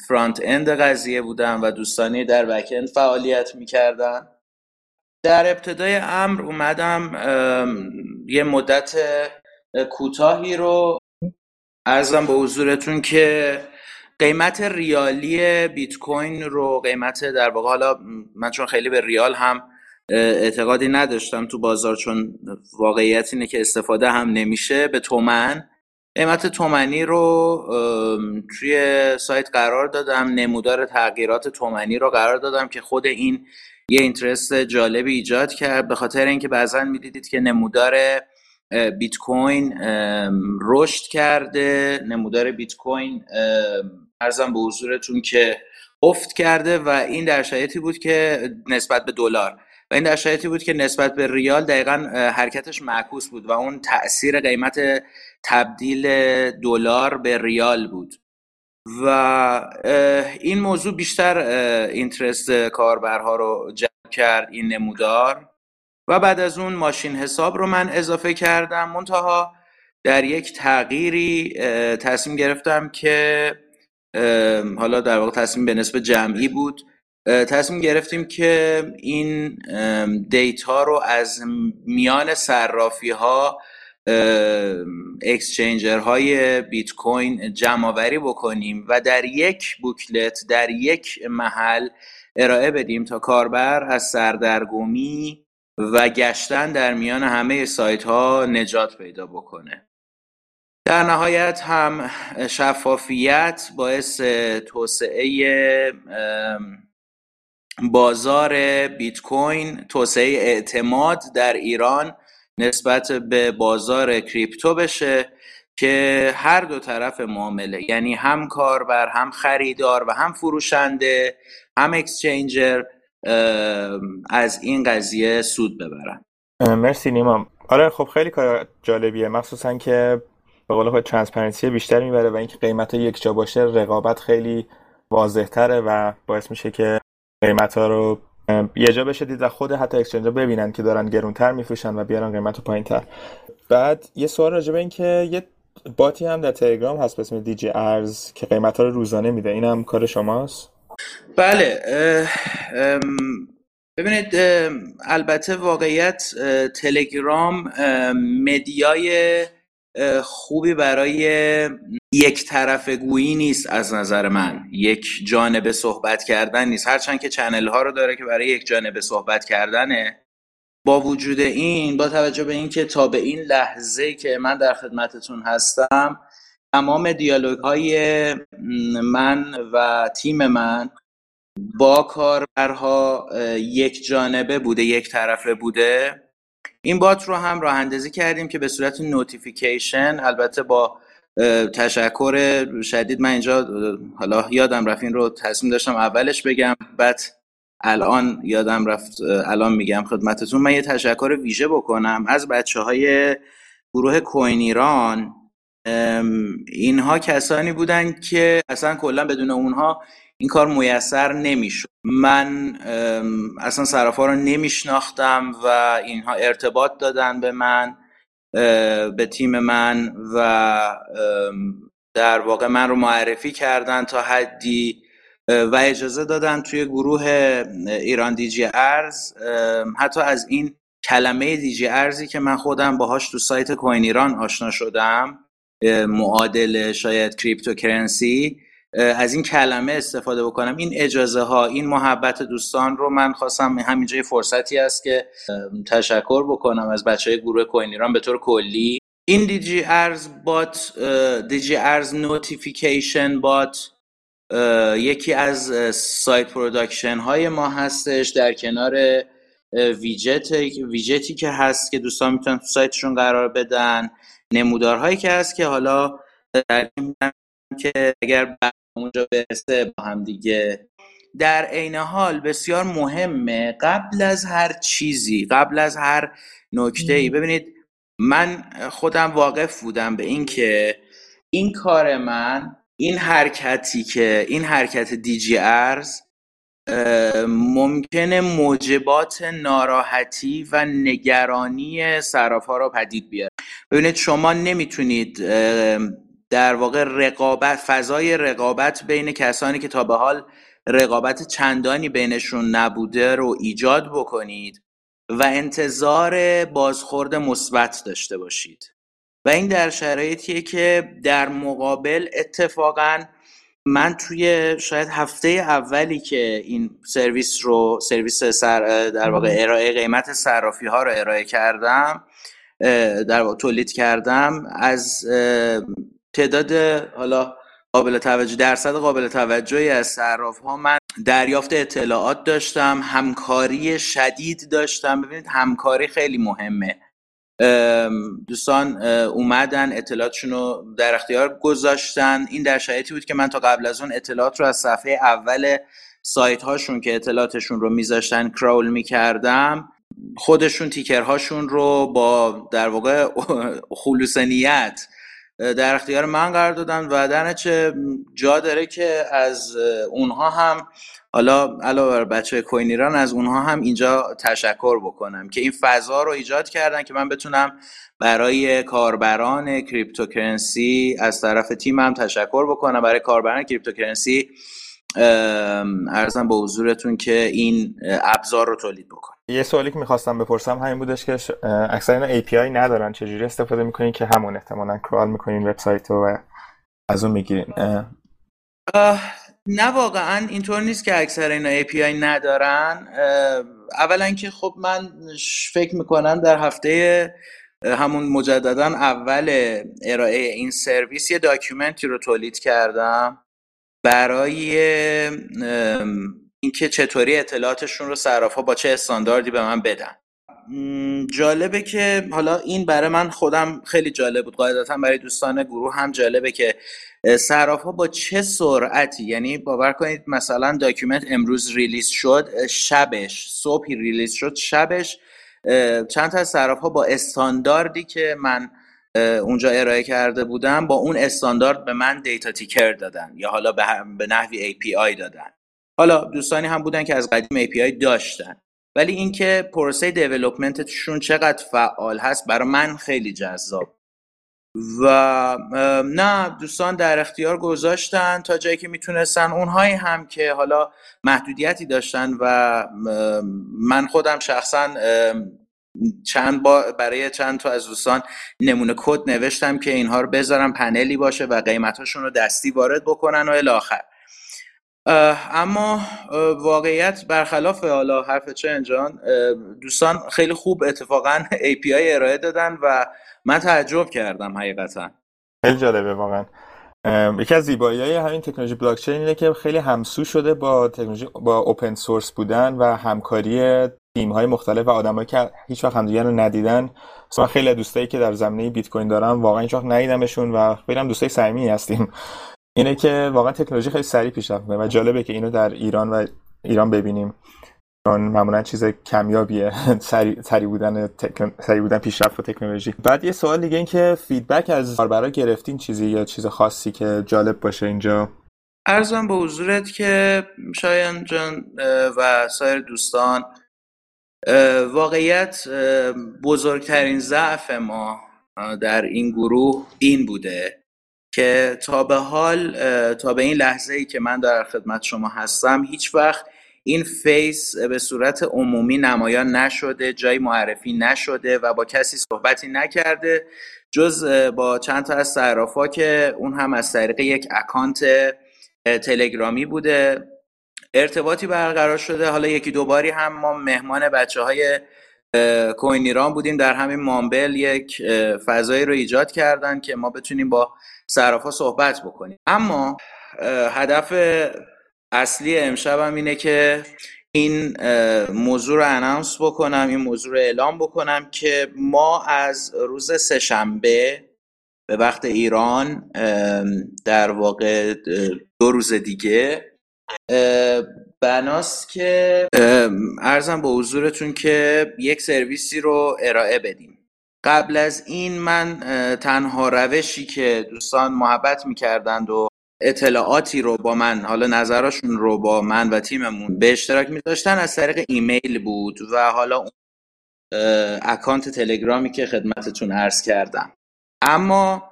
[0.08, 4.28] فرانت اند قضیه بودم و دوستانی در بکند فعالیت می‌کردن.
[5.24, 7.12] در ابتدای امر اومدم
[8.26, 8.96] یه مدت
[9.90, 10.98] کوتاهی رو
[11.86, 13.60] ارزم به حضورتون که
[14.18, 17.98] قیمت ریالی بیت کوین رو قیمت در واقع حالا
[18.34, 19.62] من چون خیلی به ریال هم
[20.10, 22.38] اعتقادی نداشتم تو بازار چون
[22.78, 25.68] واقعیت اینه که استفاده هم نمیشه به تومن.
[26.14, 27.64] قیمت تومنی رو
[28.58, 30.28] توی سایت قرار دادم.
[30.28, 33.46] نمودار تغییرات تومنی رو قرار دادم که خود این
[33.90, 35.88] یه اینترست جالبی ایجاد کرد.
[35.88, 37.94] به خاطر اینکه بعضا می‌دیدید که نمودار
[38.98, 39.78] بیت کوین
[40.62, 42.00] رشد کرده.
[42.08, 43.24] نمودار بیت کوین
[44.20, 45.56] ارزم به حضورتون که
[46.02, 49.60] افت کرده و این در شرایطی بود که نسبت به دلار.
[49.94, 51.92] این در شرایطی بود که نسبت به ریال دقیقا
[52.34, 54.80] حرکتش معکوس بود و اون تاثیر قیمت
[55.42, 56.02] تبدیل
[56.50, 58.14] دلار به ریال بود.
[59.02, 59.08] و
[60.40, 61.38] این موضوع بیشتر
[61.86, 65.50] اینترست کاربرها رو جلب کرد این نمودار.
[66.08, 68.90] و بعد از اون ماشین حساب رو من اضافه کردم.
[68.90, 69.52] منتها
[70.04, 71.52] در یک تغییری
[71.96, 73.54] تصمیم گرفتم که
[74.78, 76.80] حالا در واقع تصمیم به نسبت جمعی بود.
[77.26, 79.58] تصمیم گرفتیم که این
[80.28, 81.42] دیتا رو از
[81.86, 83.58] میان صرافی ها
[85.22, 91.88] اکسچنجر های بیت کوین جمع آوری بکنیم و در یک بوکلت در یک محل
[92.36, 95.44] ارائه بدیم تا کاربر از سردرگمی
[95.78, 99.88] و گشتن در میان همه سایت ها نجات پیدا بکنه.
[100.84, 102.10] در نهایت هم
[102.48, 104.20] شفافیت باعث
[104.66, 105.92] توسعه
[107.82, 108.52] بازار
[108.88, 112.16] بیت کوین توسعه اعتماد در ایران
[112.58, 115.28] نسبت به بازار کریپتو بشه
[115.76, 121.36] که هر دو طرف معامله یعنی هم کاربر هم خریدار و هم فروشنده
[121.78, 122.82] هم exchanger
[124.30, 126.24] از این قضیه سود ببرن.
[126.76, 127.46] مرسی نیما.
[127.68, 129.28] آره خب خیلی کار جالبیه.
[129.28, 130.22] مخصوصا که
[130.68, 134.66] به قول خود transparency بیشتر می‌بره و اینکه قیمت یک جا باشه رقابت خیلی
[135.10, 137.00] واضح تره و باعث میشه که
[137.46, 138.18] قیمت ها رو
[138.76, 142.32] یه جا بشه دید و خود حتی exchange ببینن که دارن گرونتر میفروشن و بیارن
[142.32, 143.02] قیمت رو پایین تر
[143.68, 145.42] بعد یه سوال راجع به این که یه
[145.96, 149.30] bot ی هم در تلگرام هست به اسم دیجی ارز که قیمت ها رو روزانه
[149.30, 149.50] میده.
[149.50, 150.70] این هم کار شماست؟
[151.36, 151.80] بله
[153.98, 154.34] ببینید
[155.04, 156.24] البته واقعیت
[156.82, 157.72] تلگرام
[158.44, 159.46] مدیای
[160.22, 161.70] خوبی برای
[162.12, 164.64] یک طرف گویی نیست از نظر من.
[164.72, 166.88] یک جانبه صحبت کردن نیست.
[166.88, 170.20] هرچند که چنل ها رو داره که برای یک جانبه صحبت کردنه.
[170.86, 175.42] با وجود این با توجه به اینکه تا به این لحظه که من در خدمتتون
[175.42, 176.20] هستم
[176.74, 178.34] تمام دیالوگ های
[179.02, 180.90] من و تیم من
[181.78, 186.23] با کاربرها یک جانبه بوده یک طرفه بوده.
[186.82, 190.98] این bot رو هم راه اندازی کردیم که به صورت notification البته با
[191.74, 193.68] تشکر شدید من اینجا
[194.16, 197.20] حالا یادم رفت این رو تصمیم داشتم اولش بگم بعد
[197.84, 200.60] الان یادم رفت الان میگم خدمتتون.
[200.60, 203.36] من یه تشکر ویژه بکنم از بچه های
[203.94, 205.34] گروه کوین ایران.
[206.68, 210.02] اینها کسانی بودن که اصلا کلا بدون اونها
[210.40, 211.88] این کار میسر نمی‌شد.
[212.04, 212.78] من
[213.60, 215.66] اصلا صرافا رو نمیشناختم و
[216.04, 217.96] اینها ارتباط دادن به من
[219.16, 220.96] به تیم من و
[222.14, 225.02] در واقع من رو معرفی کردن تا حدی
[225.48, 227.22] و اجازه دادن توی گروه
[227.86, 229.32] ایران دیجی ارز.
[229.98, 230.74] حتی از این
[231.08, 235.38] کلمه دیجی ارزی که من خودم باهاش تو سایت کوین ایران آشنا شدم
[236.08, 238.60] معادل شاید cryptocurrency.
[238.98, 240.76] از این کلمه استفاده بکنم.
[240.76, 245.26] این اجازه ها این محبت دوستان رو من خواستم همینجا فرصتی است که
[245.86, 248.98] تشکر بکنم از بچه های گروه کوین ایران به طور کلی.
[249.28, 250.98] این دیجی ارز bot
[251.48, 253.90] دیجی ارز notification bot
[254.96, 259.22] یکی از side production های ما هستش در کنار
[259.72, 260.52] ویجت
[260.88, 264.10] ویجتی که هست که دوستان می‌تونن تو سایتشون قرار بدن.
[264.52, 266.18] نمودارهایی که هست که حالا
[266.68, 266.90] در
[267.78, 268.56] که اگر
[268.96, 270.88] اونجا برسه با هم دیگه.
[271.38, 273.76] در عین حال بسیار مهمه.
[273.80, 276.32] قبل از هر چیزی قبل از هر
[276.72, 277.74] نکته ای ببینید
[278.20, 280.96] من خودم واقف بودم به اینکه
[281.50, 286.20] این کار من این حرکتی که این حرکت دیجی ارز
[287.48, 293.50] ممکنه موجبات ناراحتی و نگرانی صراف ها رو پدید بیاره.
[293.90, 295.38] ببینید شما نمی‌تونید
[296.50, 300.44] در واقع رقابت فضای رقابت بین کسانی که تا به حال
[300.86, 304.82] رقابت چندانی بینشون نبوده رو ایجاد بکنید
[305.28, 308.94] و انتظار بازخورد مثبت داشته باشید.
[309.44, 313.24] و این در شرایطیه که در مقابل اتفاقا
[313.86, 320.32] من توی شاید هفته اولی که این سرویس رو سرویس سر در واقع ارائه قیمت
[320.32, 322.24] صرافی ها رو ارائه کردم
[323.28, 325.24] در واقع تولید کردم از
[326.34, 326.72] تعداد
[327.16, 327.56] حالا
[327.92, 335.22] قابل توجه درصد قابل توجهی از صراف ها من دریافت اطلاعات داشتم همکاری شدید داشتم.
[335.22, 336.96] ببینید همکاری خیلی مهمه.
[338.48, 342.46] دوستان اومدن اطلاعاتشون رو در اختیار گذاشتن.
[342.50, 345.76] این در شرایطی بود که من تا قبل از اون اطلاعات رو از صفحه اول
[346.22, 349.88] سایت هاشون که اطلاعاتشون رو میذاشتن crawl می‌کردم.
[350.36, 353.28] خودشون ticker هاشون رو با در واقع
[353.90, 355.06] خلوص نیت
[355.58, 357.94] در اختیار من قرار دادن و در چه
[358.34, 359.76] جا داره که از
[360.10, 360.86] اونها هم
[361.32, 366.22] حالا علاوه بر بچه کوین ایران از اونها هم اینجا تشکر بکنم که این فضا
[366.22, 367.72] رو ایجاد کردن که من بتونم
[368.18, 373.00] برای کاربران cryptocurrency از طرف تیمم تشکر بکنم.
[373.00, 374.50] برای کاربران cryptocurrency
[375.16, 379.36] ارزم به حضورتون که این ابزار رو تولید بکنم.
[379.48, 381.38] یه سوالی که می‌خواستم بپرسم همین بودش که
[381.90, 383.12] اکثر اینا API ندارن.
[383.12, 386.36] چجوری استفاده می‌کنین که همون احتمالا کرال می‌کنین وبسایت رو و
[387.08, 387.74] از اون می‌گیرین؟
[389.66, 393.08] نه واقعا اینطور نیست که اکثر اینا API ندارن.
[393.98, 395.12] اولا که خب من
[395.72, 397.34] فکر می‌کنم در هفته
[397.84, 403.43] همون مجددا اول ارائه این سرویس یه داکیومنتی رو تولید کردم.
[404.04, 404.78] برای
[406.60, 410.16] اینکه چطوری اطلاعاتشون رو صرافها با چه استانداردی به من بدن.
[411.34, 414.56] جالبه که حالا این برای من خودم خیلی جالب بود.
[414.56, 416.74] قاعدتا برای دوستان گروه هم جالبه که
[417.38, 423.94] صراف ها با چه سرعتی یعنی باور کنید مثلا document امروز release شد شبش صبحی
[423.96, 425.18] release شد شبش
[426.08, 428.70] چند تا صراف ها با استانداردی که من
[429.16, 433.72] اونجا ارائه کرده بودم با اون استاندارد به من دیتا تیکر دادن یا حالا
[434.18, 435.50] به نحوی API دادن.
[435.98, 438.56] حالا دوستانی هم بودن که از قدیم API داشتن.
[438.96, 443.94] ولی اینکه پروسه دیولپمنتشون چقدر فعال هست برای من خیلی جذاب.
[445.02, 445.58] و
[446.04, 449.52] نه دوستان در اختیار گذاشتن تا جایی که می‌تونستن.
[449.52, 450.90] اونهایی هم که حالا
[451.24, 452.86] محدودیتی داشتن و
[453.78, 454.88] من خودم شخصا
[456.24, 458.22] چند با برای چند تا از دوستان
[458.60, 463.48] نمونه کد نوشتم که اینها رو بذارم پنلی باشه و قیمتاشون رو دستی وارد بکنن
[463.48, 464.00] و الاخر
[465.06, 466.00] اما
[466.58, 468.48] واقعیت برخلاف حالا حرف
[468.82, 469.20] جان
[469.82, 471.38] دوستان خیلی خوب اتفاقا
[471.72, 473.06] API ارائه دادن و
[473.44, 475.10] من تعجب کردم حقیقتا.
[475.64, 476.44] خیلی جالبه واقعا.
[477.38, 481.58] یکی از زیبایی های همین تکنولوژی بلاکچین اینه که خیلی همسو شده با تکنولوژی با
[481.58, 486.30] اوپن سورس بودن و همکاری تیم های مختلف و آدمایی که هیچ وقت همدیگه رو
[486.30, 486.90] ندیدن.
[487.32, 490.98] مثلا خیلی دوستایی که در زمینه بیت کوین دارم واقعا هیچ وقت ندیدمشون و خیلی
[491.00, 492.12] هم دوستای صمیمی هستیم.
[492.76, 496.26] اینه که واقعا تکنولوژی خیلی سریع پیشرفت و جالبه که اینو در ایران و
[496.64, 497.34] ایران ببینیم.
[498.06, 499.72] چون معمولا چیز کمیابیه
[500.42, 501.08] سریع بودن
[501.60, 502.94] سریع بودن پیشرفت و تکنولوژی.
[503.02, 507.22] بعد یه سوال دیگه این که فیدبک از کاربرا گرفتین چیزی یا چیز خاصی که
[507.26, 508.28] جالب باشه اینجا؟
[508.86, 510.44] ارزم به حضورت که
[510.74, 511.64] شایان جان
[512.16, 513.44] و سایر دوستان
[514.92, 515.68] واقعیت
[516.42, 518.20] بزرگترین ضعف ما
[518.80, 520.84] در این گروه این بوده
[521.34, 522.72] که تا به حال
[523.14, 526.46] تا به این لحظه ای که من در خدمت شما هستم هیچ وقت
[526.82, 533.46] این face به صورت عمومی نمایان نشده جایی معرفی نشده و با کسی صحبتی نکرده
[533.90, 534.24] جز
[534.56, 538.04] با چند تا از صرافا که اون هم از طریق یک اکانت
[538.84, 540.28] تلگرامی بوده.
[540.94, 542.28] ارتباطی برقرار شده.
[542.30, 544.80] حالا یکی دوباری هم ما مهمان بچه های
[545.78, 546.56] کوین ایران بودیم.
[546.56, 548.02] در همین مامبل یک
[548.46, 550.72] فضایی رو ایجاد کردن که ما بتونیم با
[551.06, 552.38] صرافا صحبت بکنیم.
[552.46, 552.96] اما
[553.70, 554.12] هدف
[555.12, 556.82] اصلی امشبم اینه که
[557.32, 557.76] این
[558.32, 564.24] موضوع رو اناونس بکنم این موضوع رو اعلام بکنم که ما از روز سهشنبه
[564.88, 566.10] به وقت ایران
[567.04, 567.94] در واقع
[568.60, 569.73] دو روز دیگه
[571.20, 572.48] بناست که
[573.22, 576.98] ارزم به حضورتون که یک سرویسی رو ارائه بدیم.
[577.44, 578.80] قبل از این من
[579.20, 582.48] تنها روشی که دوستان محبت می‌کردند و
[582.80, 587.76] اطلاعاتی رو با من حالا نظراشون رو با من و تیممون به اشتراک میذاشتن از
[587.76, 589.70] طریق ایمیل بود و حالا اون
[591.02, 593.72] اکانت تلگرامی که خدمتتون عرض کردم.
[594.22, 594.90] اما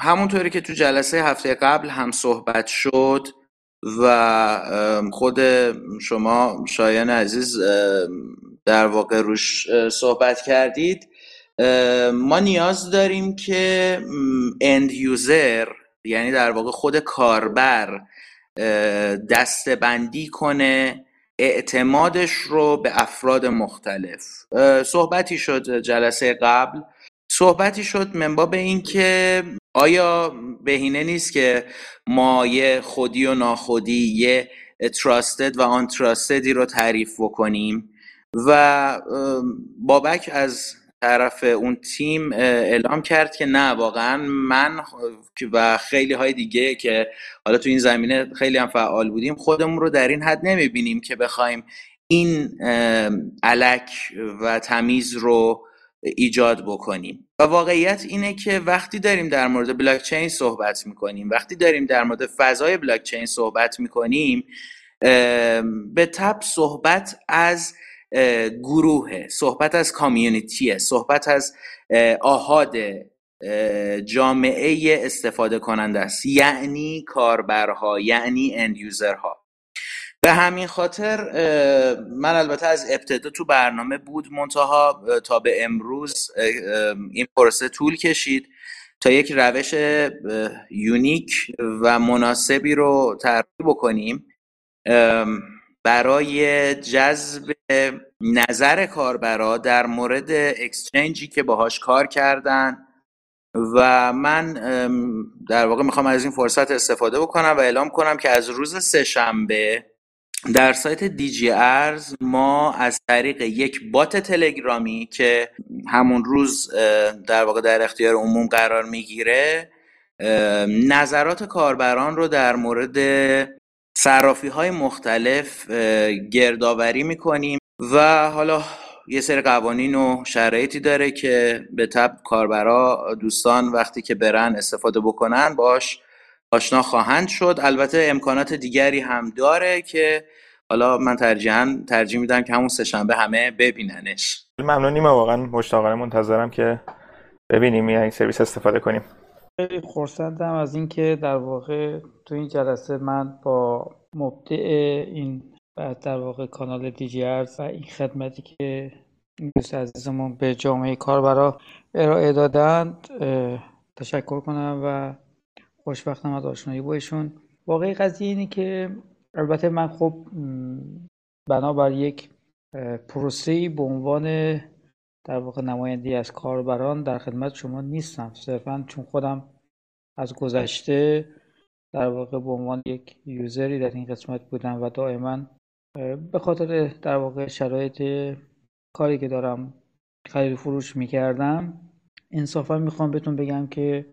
[0.00, 3.28] همونطوری که تو جلسه هفته قبل هم صحبت شد
[4.00, 5.40] و خود
[6.00, 7.60] شما شایان عزیز
[8.66, 11.08] در واقع روش صحبت کردید.
[12.12, 14.02] ما نیاز داریم که
[14.60, 15.68] اند یوزر
[16.04, 18.00] یعنی در واقع خود کاربر
[19.30, 21.04] دستبندی کنه
[21.38, 24.24] اعتمادش رو به افراد مختلف.
[24.86, 26.80] صحبتی شد جلسه قبل.
[27.28, 29.42] صحبتی شد منبا به این که
[29.74, 31.64] آیا بهینه نیست که
[32.06, 34.50] ما یه خودی و ناخودی یه
[35.02, 37.90] تراستد و آن تراستدی رو تعریف بکنیم؟
[38.46, 39.00] و
[39.78, 44.80] بابک از طرف اون تیم اعلام کرد که نه واقعا من
[45.52, 47.06] و خیلی های دیگه که
[47.46, 51.16] حالا تو این زمینه خیلی هم فعال بودیم خودمون رو در این حد نمی‌بینیم که
[51.16, 51.64] بخوایم
[52.06, 52.58] این
[53.42, 53.90] علک
[54.40, 55.66] و تمیز رو
[56.04, 57.28] ایجاد بکنیم.
[57.38, 62.26] و واقعیت اینه که وقتی داریم در مورد بلاکچین صحبت می‌کنیم وقتی داریم در مورد
[62.26, 64.44] فضای بلاکچین صحبت می‌کنیم
[65.94, 67.74] به تب صحبت از
[68.62, 71.54] گروه صحبت از کامیونیتیه صحبت از
[72.20, 72.76] آهاد
[74.04, 76.26] جامعه استفاده کننده است.
[76.26, 79.44] یعنی کاربرها یعنی end user ها
[80.24, 81.30] به همین خاطر
[82.16, 86.30] من البته از ابتدا تو برنامه بود منتها تا به امروز
[87.12, 88.48] این پروسه طول کشید
[89.00, 89.74] تا یک روش
[90.70, 94.26] unique و مناسبی رو طراحی بکنیم.
[95.84, 97.52] برای جذب
[98.20, 102.76] نظر کاربرا در مورد exchange ی که باهاش کار کردن
[103.74, 104.52] و من
[105.48, 109.93] در واقع می‌خوام از این فرصت استفاده بکنم و اعلام کنم که از روز سهشنبه
[110.52, 115.48] در سایت دیجی ارز ما از طریق یک بات تلگرامی که
[115.88, 116.70] همون روز
[117.26, 119.70] در واقع در اختیار عموم قرار می‌گیره
[120.68, 122.98] نظرات کاربران رو در مورد
[123.98, 125.70] صرافی های مختلف
[126.30, 127.58] گردآوری می‌کنیم
[127.92, 128.62] و حالا
[129.08, 135.00] یه سری قوانین و شرایطی داره که به تب کاربرا دوستان وقتی که برن استفاده
[135.00, 136.00] بکنن باش
[136.54, 137.58] آشنا خواهند شد.
[137.62, 140.24] البته امکانات دیگری هم داره که
[140.70, 144.46] حالا من ترجیحاً ترجیح میدم که همون سهشنبه همه ببیننش.
[144.58, 146.80] ممنونیم واقعا مشتاقانه منتظرم که
[147.50, 149.02] ببینیم این سرویس استفاده کنیم.
[149.60, 154.56] خیلی خورسندم از اینکه در واقع تو این جلسه من با مبدع
[155.14, 155.42] این
[156.02, 158.92] در واقع کانال دیجی و این خدمتی که
[159.56, 161.58] دوست عزیزمون به جامعه کاربرا
[161.94, 163.08] ارائه دادند
[163.96, 165.14] تشکر کنم و
[165.84, 167.32] خوشبختم از آشنایی با ایشون
[167.66, 168.96] واقعی قضیه اینه که
[169.34, 170.26] البته من خب
[171.48, 172.30] بنابر یک
[173.08, 174.54] پروسه به عنوان
[175.24, 178.34] در واقع نماینده از کاربران در خدمت شما نیستم.
[178.34, 179.48] صرفا چون خودم
[180.18, 181.28] از گذشته
[181.92, 185.46] در واقع به عنوان یک یوزری در این قسمت بودم و دائما
[186.32, 188.02] به خاطر در واقع شرایط
[188.94, 189.74] کاری که دارم
[190.26, 191.80] خرید فروش می‌کردم
[192.30, 194.12] انصافا می‌خوام بهتون بگم که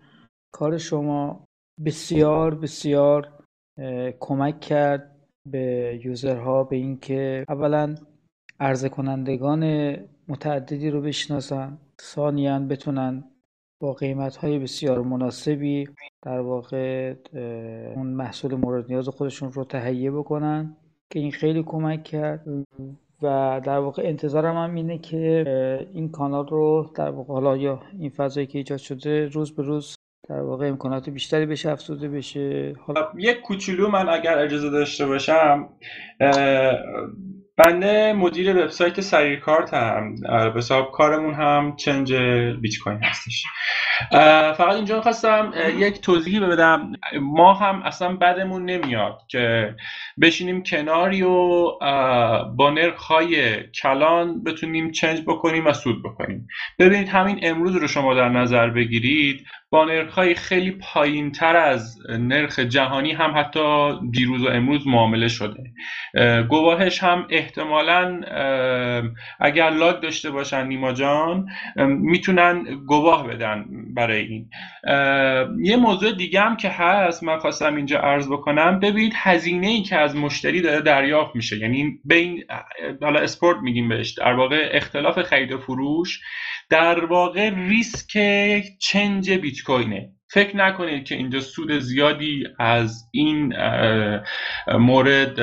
[0.53, 1.47] کار شما
[1.85, 3.29] بسیار بسیار
[4.19, 5.15] کمک کرد
[5.45, 7.95] به یوزرها به اینکه اولا
[8.59, 9.95] عرضه کنندگان
[10.27, 13.23] متعددی رو بشناسن ثانیا بتونن
[13.81, 15.89] با قیمت های بسیار مناسبی
[16.21, 17.15] در واقع
[17.95, 20.77] اون محصول مورد نیاز خودشون رو تهیه بکنن
[21.09, 22.47] که این خیلی کمک کرد.
[23.23, 25.45] و در واقع انتظارم هم اینه که
[25.93, 29.95] این کانال رو در واقع حالا یا این فضایی که ایجاد شده روز به روز
[30.29, 32.73] در واقع امکانات بیشتری بشه افزوده بشه.
[32.85, 35.69] حالا یک کوچولو من اگر اجازه داشته باشم
[37.57, 40.15] بنده مدیر وبسایت سریر کارت هم
[40.55, 42.13] حساب کارمون هم چنج
[42.61, 43.43] بیچ کوین هستش.
[44.57, 46.91] فقط اینجا خواستم یک توضیحی بدم.
[47.21, 49.75] ما هم اصلا بدمون نمیاد که
[50.21, 51.65] بشینیم کناری و
[52.55, 56.47] با نرخهای کلان بتونیم چنج بکنیم و سود بکنیم.
[56.79, 59.45] ببینید همین امروز رو شما در نظر بگیرید.
[59.71, 59.87] با
[60.35, 65.63] خیلی پایین تر از نرخ جهانی هم حتی دیروز و امروز معامله شده.
[66.49, 68.21] گواهش هم احتمالا
[69.39, 71.47] اگر لاگ داشته باشن نیما جان
[71.87, 73.65] می‌تونن گواه بدن
[73.95, 74.49] برای این.
[75.63, 78.79] یه موضوع دیگه هم که هست من خواستم اینجا عرض بکنم.
[78.79, 81.57] ببینید هزینه ای که از مشتری داره دریافت میشه.
[81.57, 82.43] یعنی بین
[83.01, 86.19] حالا اسپورت میگیم بهش در واقع اختلاف خرید و فروش
[86.71, 88.17] در واقع ریسک
[88.79, 93.53] چنج بیت کوینه فکر نکنید که اینجا سود زیادی از این
[94.67, 95.39] مورد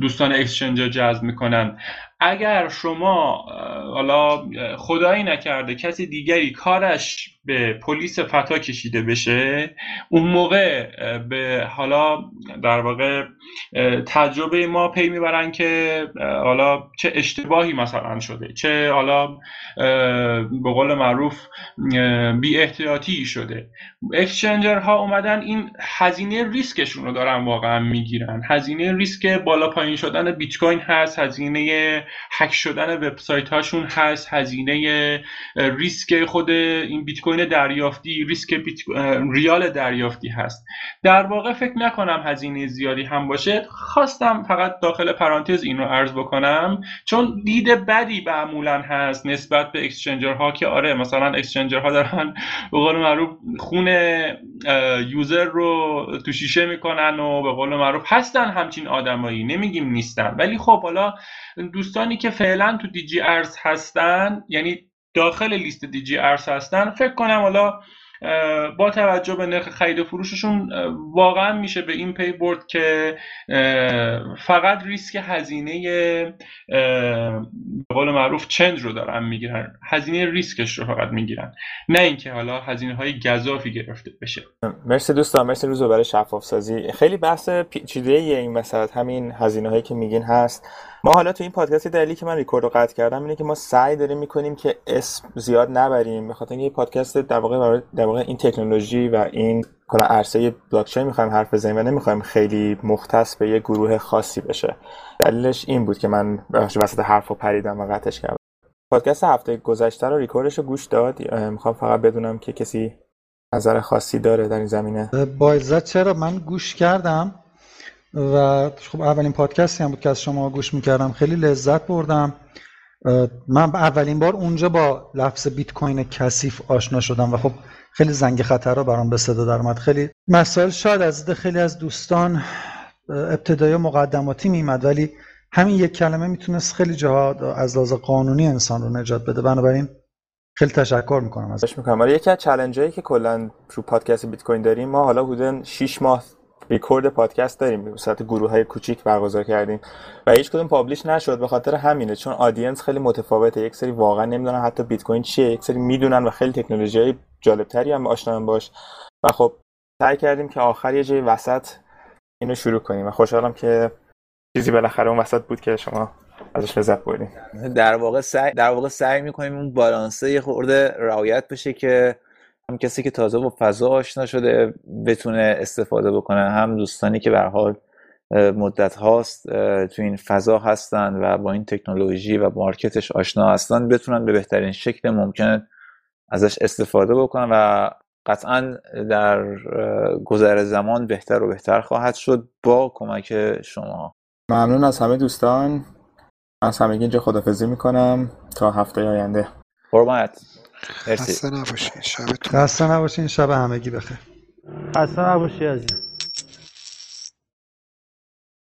[0.00, 1.78] دوستان اکسچنج جذب می‌کنن
[2.20, 3.46] اگر شما
[3.94, 9.74] حالا خدایی نکرده کسی دیگری کارش به پلیس فتا کشیده بشه
[10.08, 10.86] اون موقع
[11.18, 12.24] به حالا
[12.62, 13.24] در واقع
[14.06, 19.26] تجربه ما پی می‌برن که حالا چه اشتباهی مثلا شده چه حالا
[20.62, 21.40] به قول معروف
[22.40, 23.68] بی احتیاطی شده.
[24.14, 28.42] exchanger ها اومدن این هزینه ریسکشون رو دارن واقعا می‌گیرن.
[28.48, 35.24] هزینه ریسک بالا پایین شدن بیت کوین هست هزینه هک شدن وبسایت هاشون هست هزینه
[35.56, 38.80] ریسک خود این بیت کوین دریافتی ریسک بیت...
[39.32, 40.64] ریال دریافتی هست.
[41.02, 43.66] در واقع فکر نکنم هزینه زیادی هم باشه.
[43.70, 46.80] خواستم فقط داخل پرانتز این رو عرض بکنم.
[47.04, 52.34] چون دید بدی معمولا هست نسبت به exchanger ها که آره مثلا exchanger ها دارن
[52.72, 53.88] به قول معروف خون
[55.08, 59.44] یوزر رو تو شیشه می‌کنن و به قول معروف هستن همچین آدمایی.
[59.44, 60.34] نمیگیم نیستن.
[60.38, 61.14] ولی خب حالا
[61.72, 66.90] دوستانی که فعلا تو دیجی ارز هستن یعنی داخل لیست دیجی ارز هستن.
[66.90, 67.80] فکر کنم حالا
[68.78, 70.72] با توجه به نرخ خرید و فروششون
[71.14, 73.16] واقعا میشه به این پی برد که
[74.38, 75.82] فقط ریسک هزینه
[77.88, 79.72] به قول معروف چند رو دارن می‌گیرن.
[79.90, 81.52] هزینه ریسکش رو فقط می‌گیرن.
[81.88, 84.42] نه اینکه حالا هزینه های گذافی گرفته بشه.
[84.86, 89.82] مرسی دوستان مرسی روزو برای شفاف سازی خیلی بحث پیچیده این وسط همین هزینه هایی
[89.82, 90.68] که میگین هست.
[91.04, 93.54] ما حالا تو این پادکست دلیلی که من ریکورد رو قطع کردم اینه که ما
[93.54, 98.24] سعی داریم می‌کنیم که اسم زیاد نبریم به خاطر اینکه پادکست در واقع در واقع
[98.26, 103.36] این تکنولوژی و این کلا عرصه بلاک چین می‌خوایم حرف بزنیم و نمی‌خوایم خیلی مختص
[103.36, 104.76] به یه گروه خاصی بشه.
[105.20, 108.36] دلیلش این بود که من وسط حرفو پریدم و قطعش کردم.
[108.90, 111.34] پادکست هفته گذشته رو ریکوردش رو گوش داد.
[111.34, 112.94] می‌خوام فقط بدونم که کسی
[113.54, 115.10] نظر خاصی داره در این زمینه.
[115.38, 117.34] با چرا من گوش کردم؟
[118.14, 121.12] و خب اولین پادکستی هم بود که از شما گوش می‌کردم.
[121.12, 122.34] خیلی لذت بردم.
[123.48, 127.52] من اولین بار اونجا با لفظ بیت کوین کثیف آشنا شدم و خب
[127.92, 129.76] خیلی زنگ خطر رو برام به صدا در اومد.
[129.76, 132.42] خیلی مسائل شاید از ده خیلی از دوستان
[133.08, 135.10] ابتدای مقدماتی میمد ولی
[135.52, 139.42] همین یک کلمه می‌تونست خیلی جاها از لحاظ قانونی انسان رو نجات بده.
[139.42, 139.88] بنابراین
[140.54, 142.00] خیلی تشکر می‌کنم ازش می‌کنم.
[142.00, 145.64] آره یکی از challenge ایی که کلا رو پادکست بیت کوین داریم ما حالا حدود
[145.64, 146.24] 6 ماه
[146.70, 147.84] ریکورد پادکست داریم.
[147.84, 149.80] به صورت گروه های کوچیک برگزار کردیم.
[150.26, 151.38] و هیچ کدوم publish نشد.
[151.38, 152.16] به خاطر همینه.
[152.16, 153.60] چون audience خیلی متفاوته.
[153.60, 155.50] یک سری واقعا نمی‌دونن حتی بیت کوین چیه.
[155.50, 158.70] یک سری می‌دونن و خیلی تکنولوژی های جالبتری هم آشنا باش.
[159.24, 159.52] و خب
[160.02, 161.66] سعی کردیم که آخر یه جای وسط
[162.42, 163.06] اینو شروع کنیم.
[163.06, 163.92] و خوشحالم که
[164.56, 166.10] چیزی بالاخره اون وسط بود که شما
[166.54, 167.28] ازش لذت بردین.
[167.74, 172.16] در واقع سعی در واقع سعی می‌کنیم اون بالانسه یه خورده رعایت بشه که
[172.70, 174.74] هم کسی که تازه با فضا آشنا شده
[175.06, 177.76] بتونه استفاده بکنه هم دوستانی که به حال
[178.32, 179.46] مدت هاست
[179.86, 184.72] تو این فضا هستن و با این تکنولوژی و مارکتش آشنا هستن بتونن به بهترین
[184.72, 185.66] شکل ممکن
[186.28, 187.90] ازش استفاده بکنن و
[188.26, 188.76] قطعا
[189.10, 189.56] در
[190.24, 192.48] گذر زمان بهتر و بهتر خواهد شد.
[192.62, 194.12] با کمک شما.
[194.50, 195.84] ممنون از همه دوستان.
[196.62, 198.30] از همگی اینجا خدافزی می‌کنم.
[198.56, 199.48] تا هفته آینده.
[199.90, 200.40] قربانت.
[200.86, 202.02] خسته نباشین.
[202.02, 203.26] شبتون خسته نباشین.
[203.26, 204.18] شب همگی بخیر.
[204.96, 206.07] خسته نباشی عزیز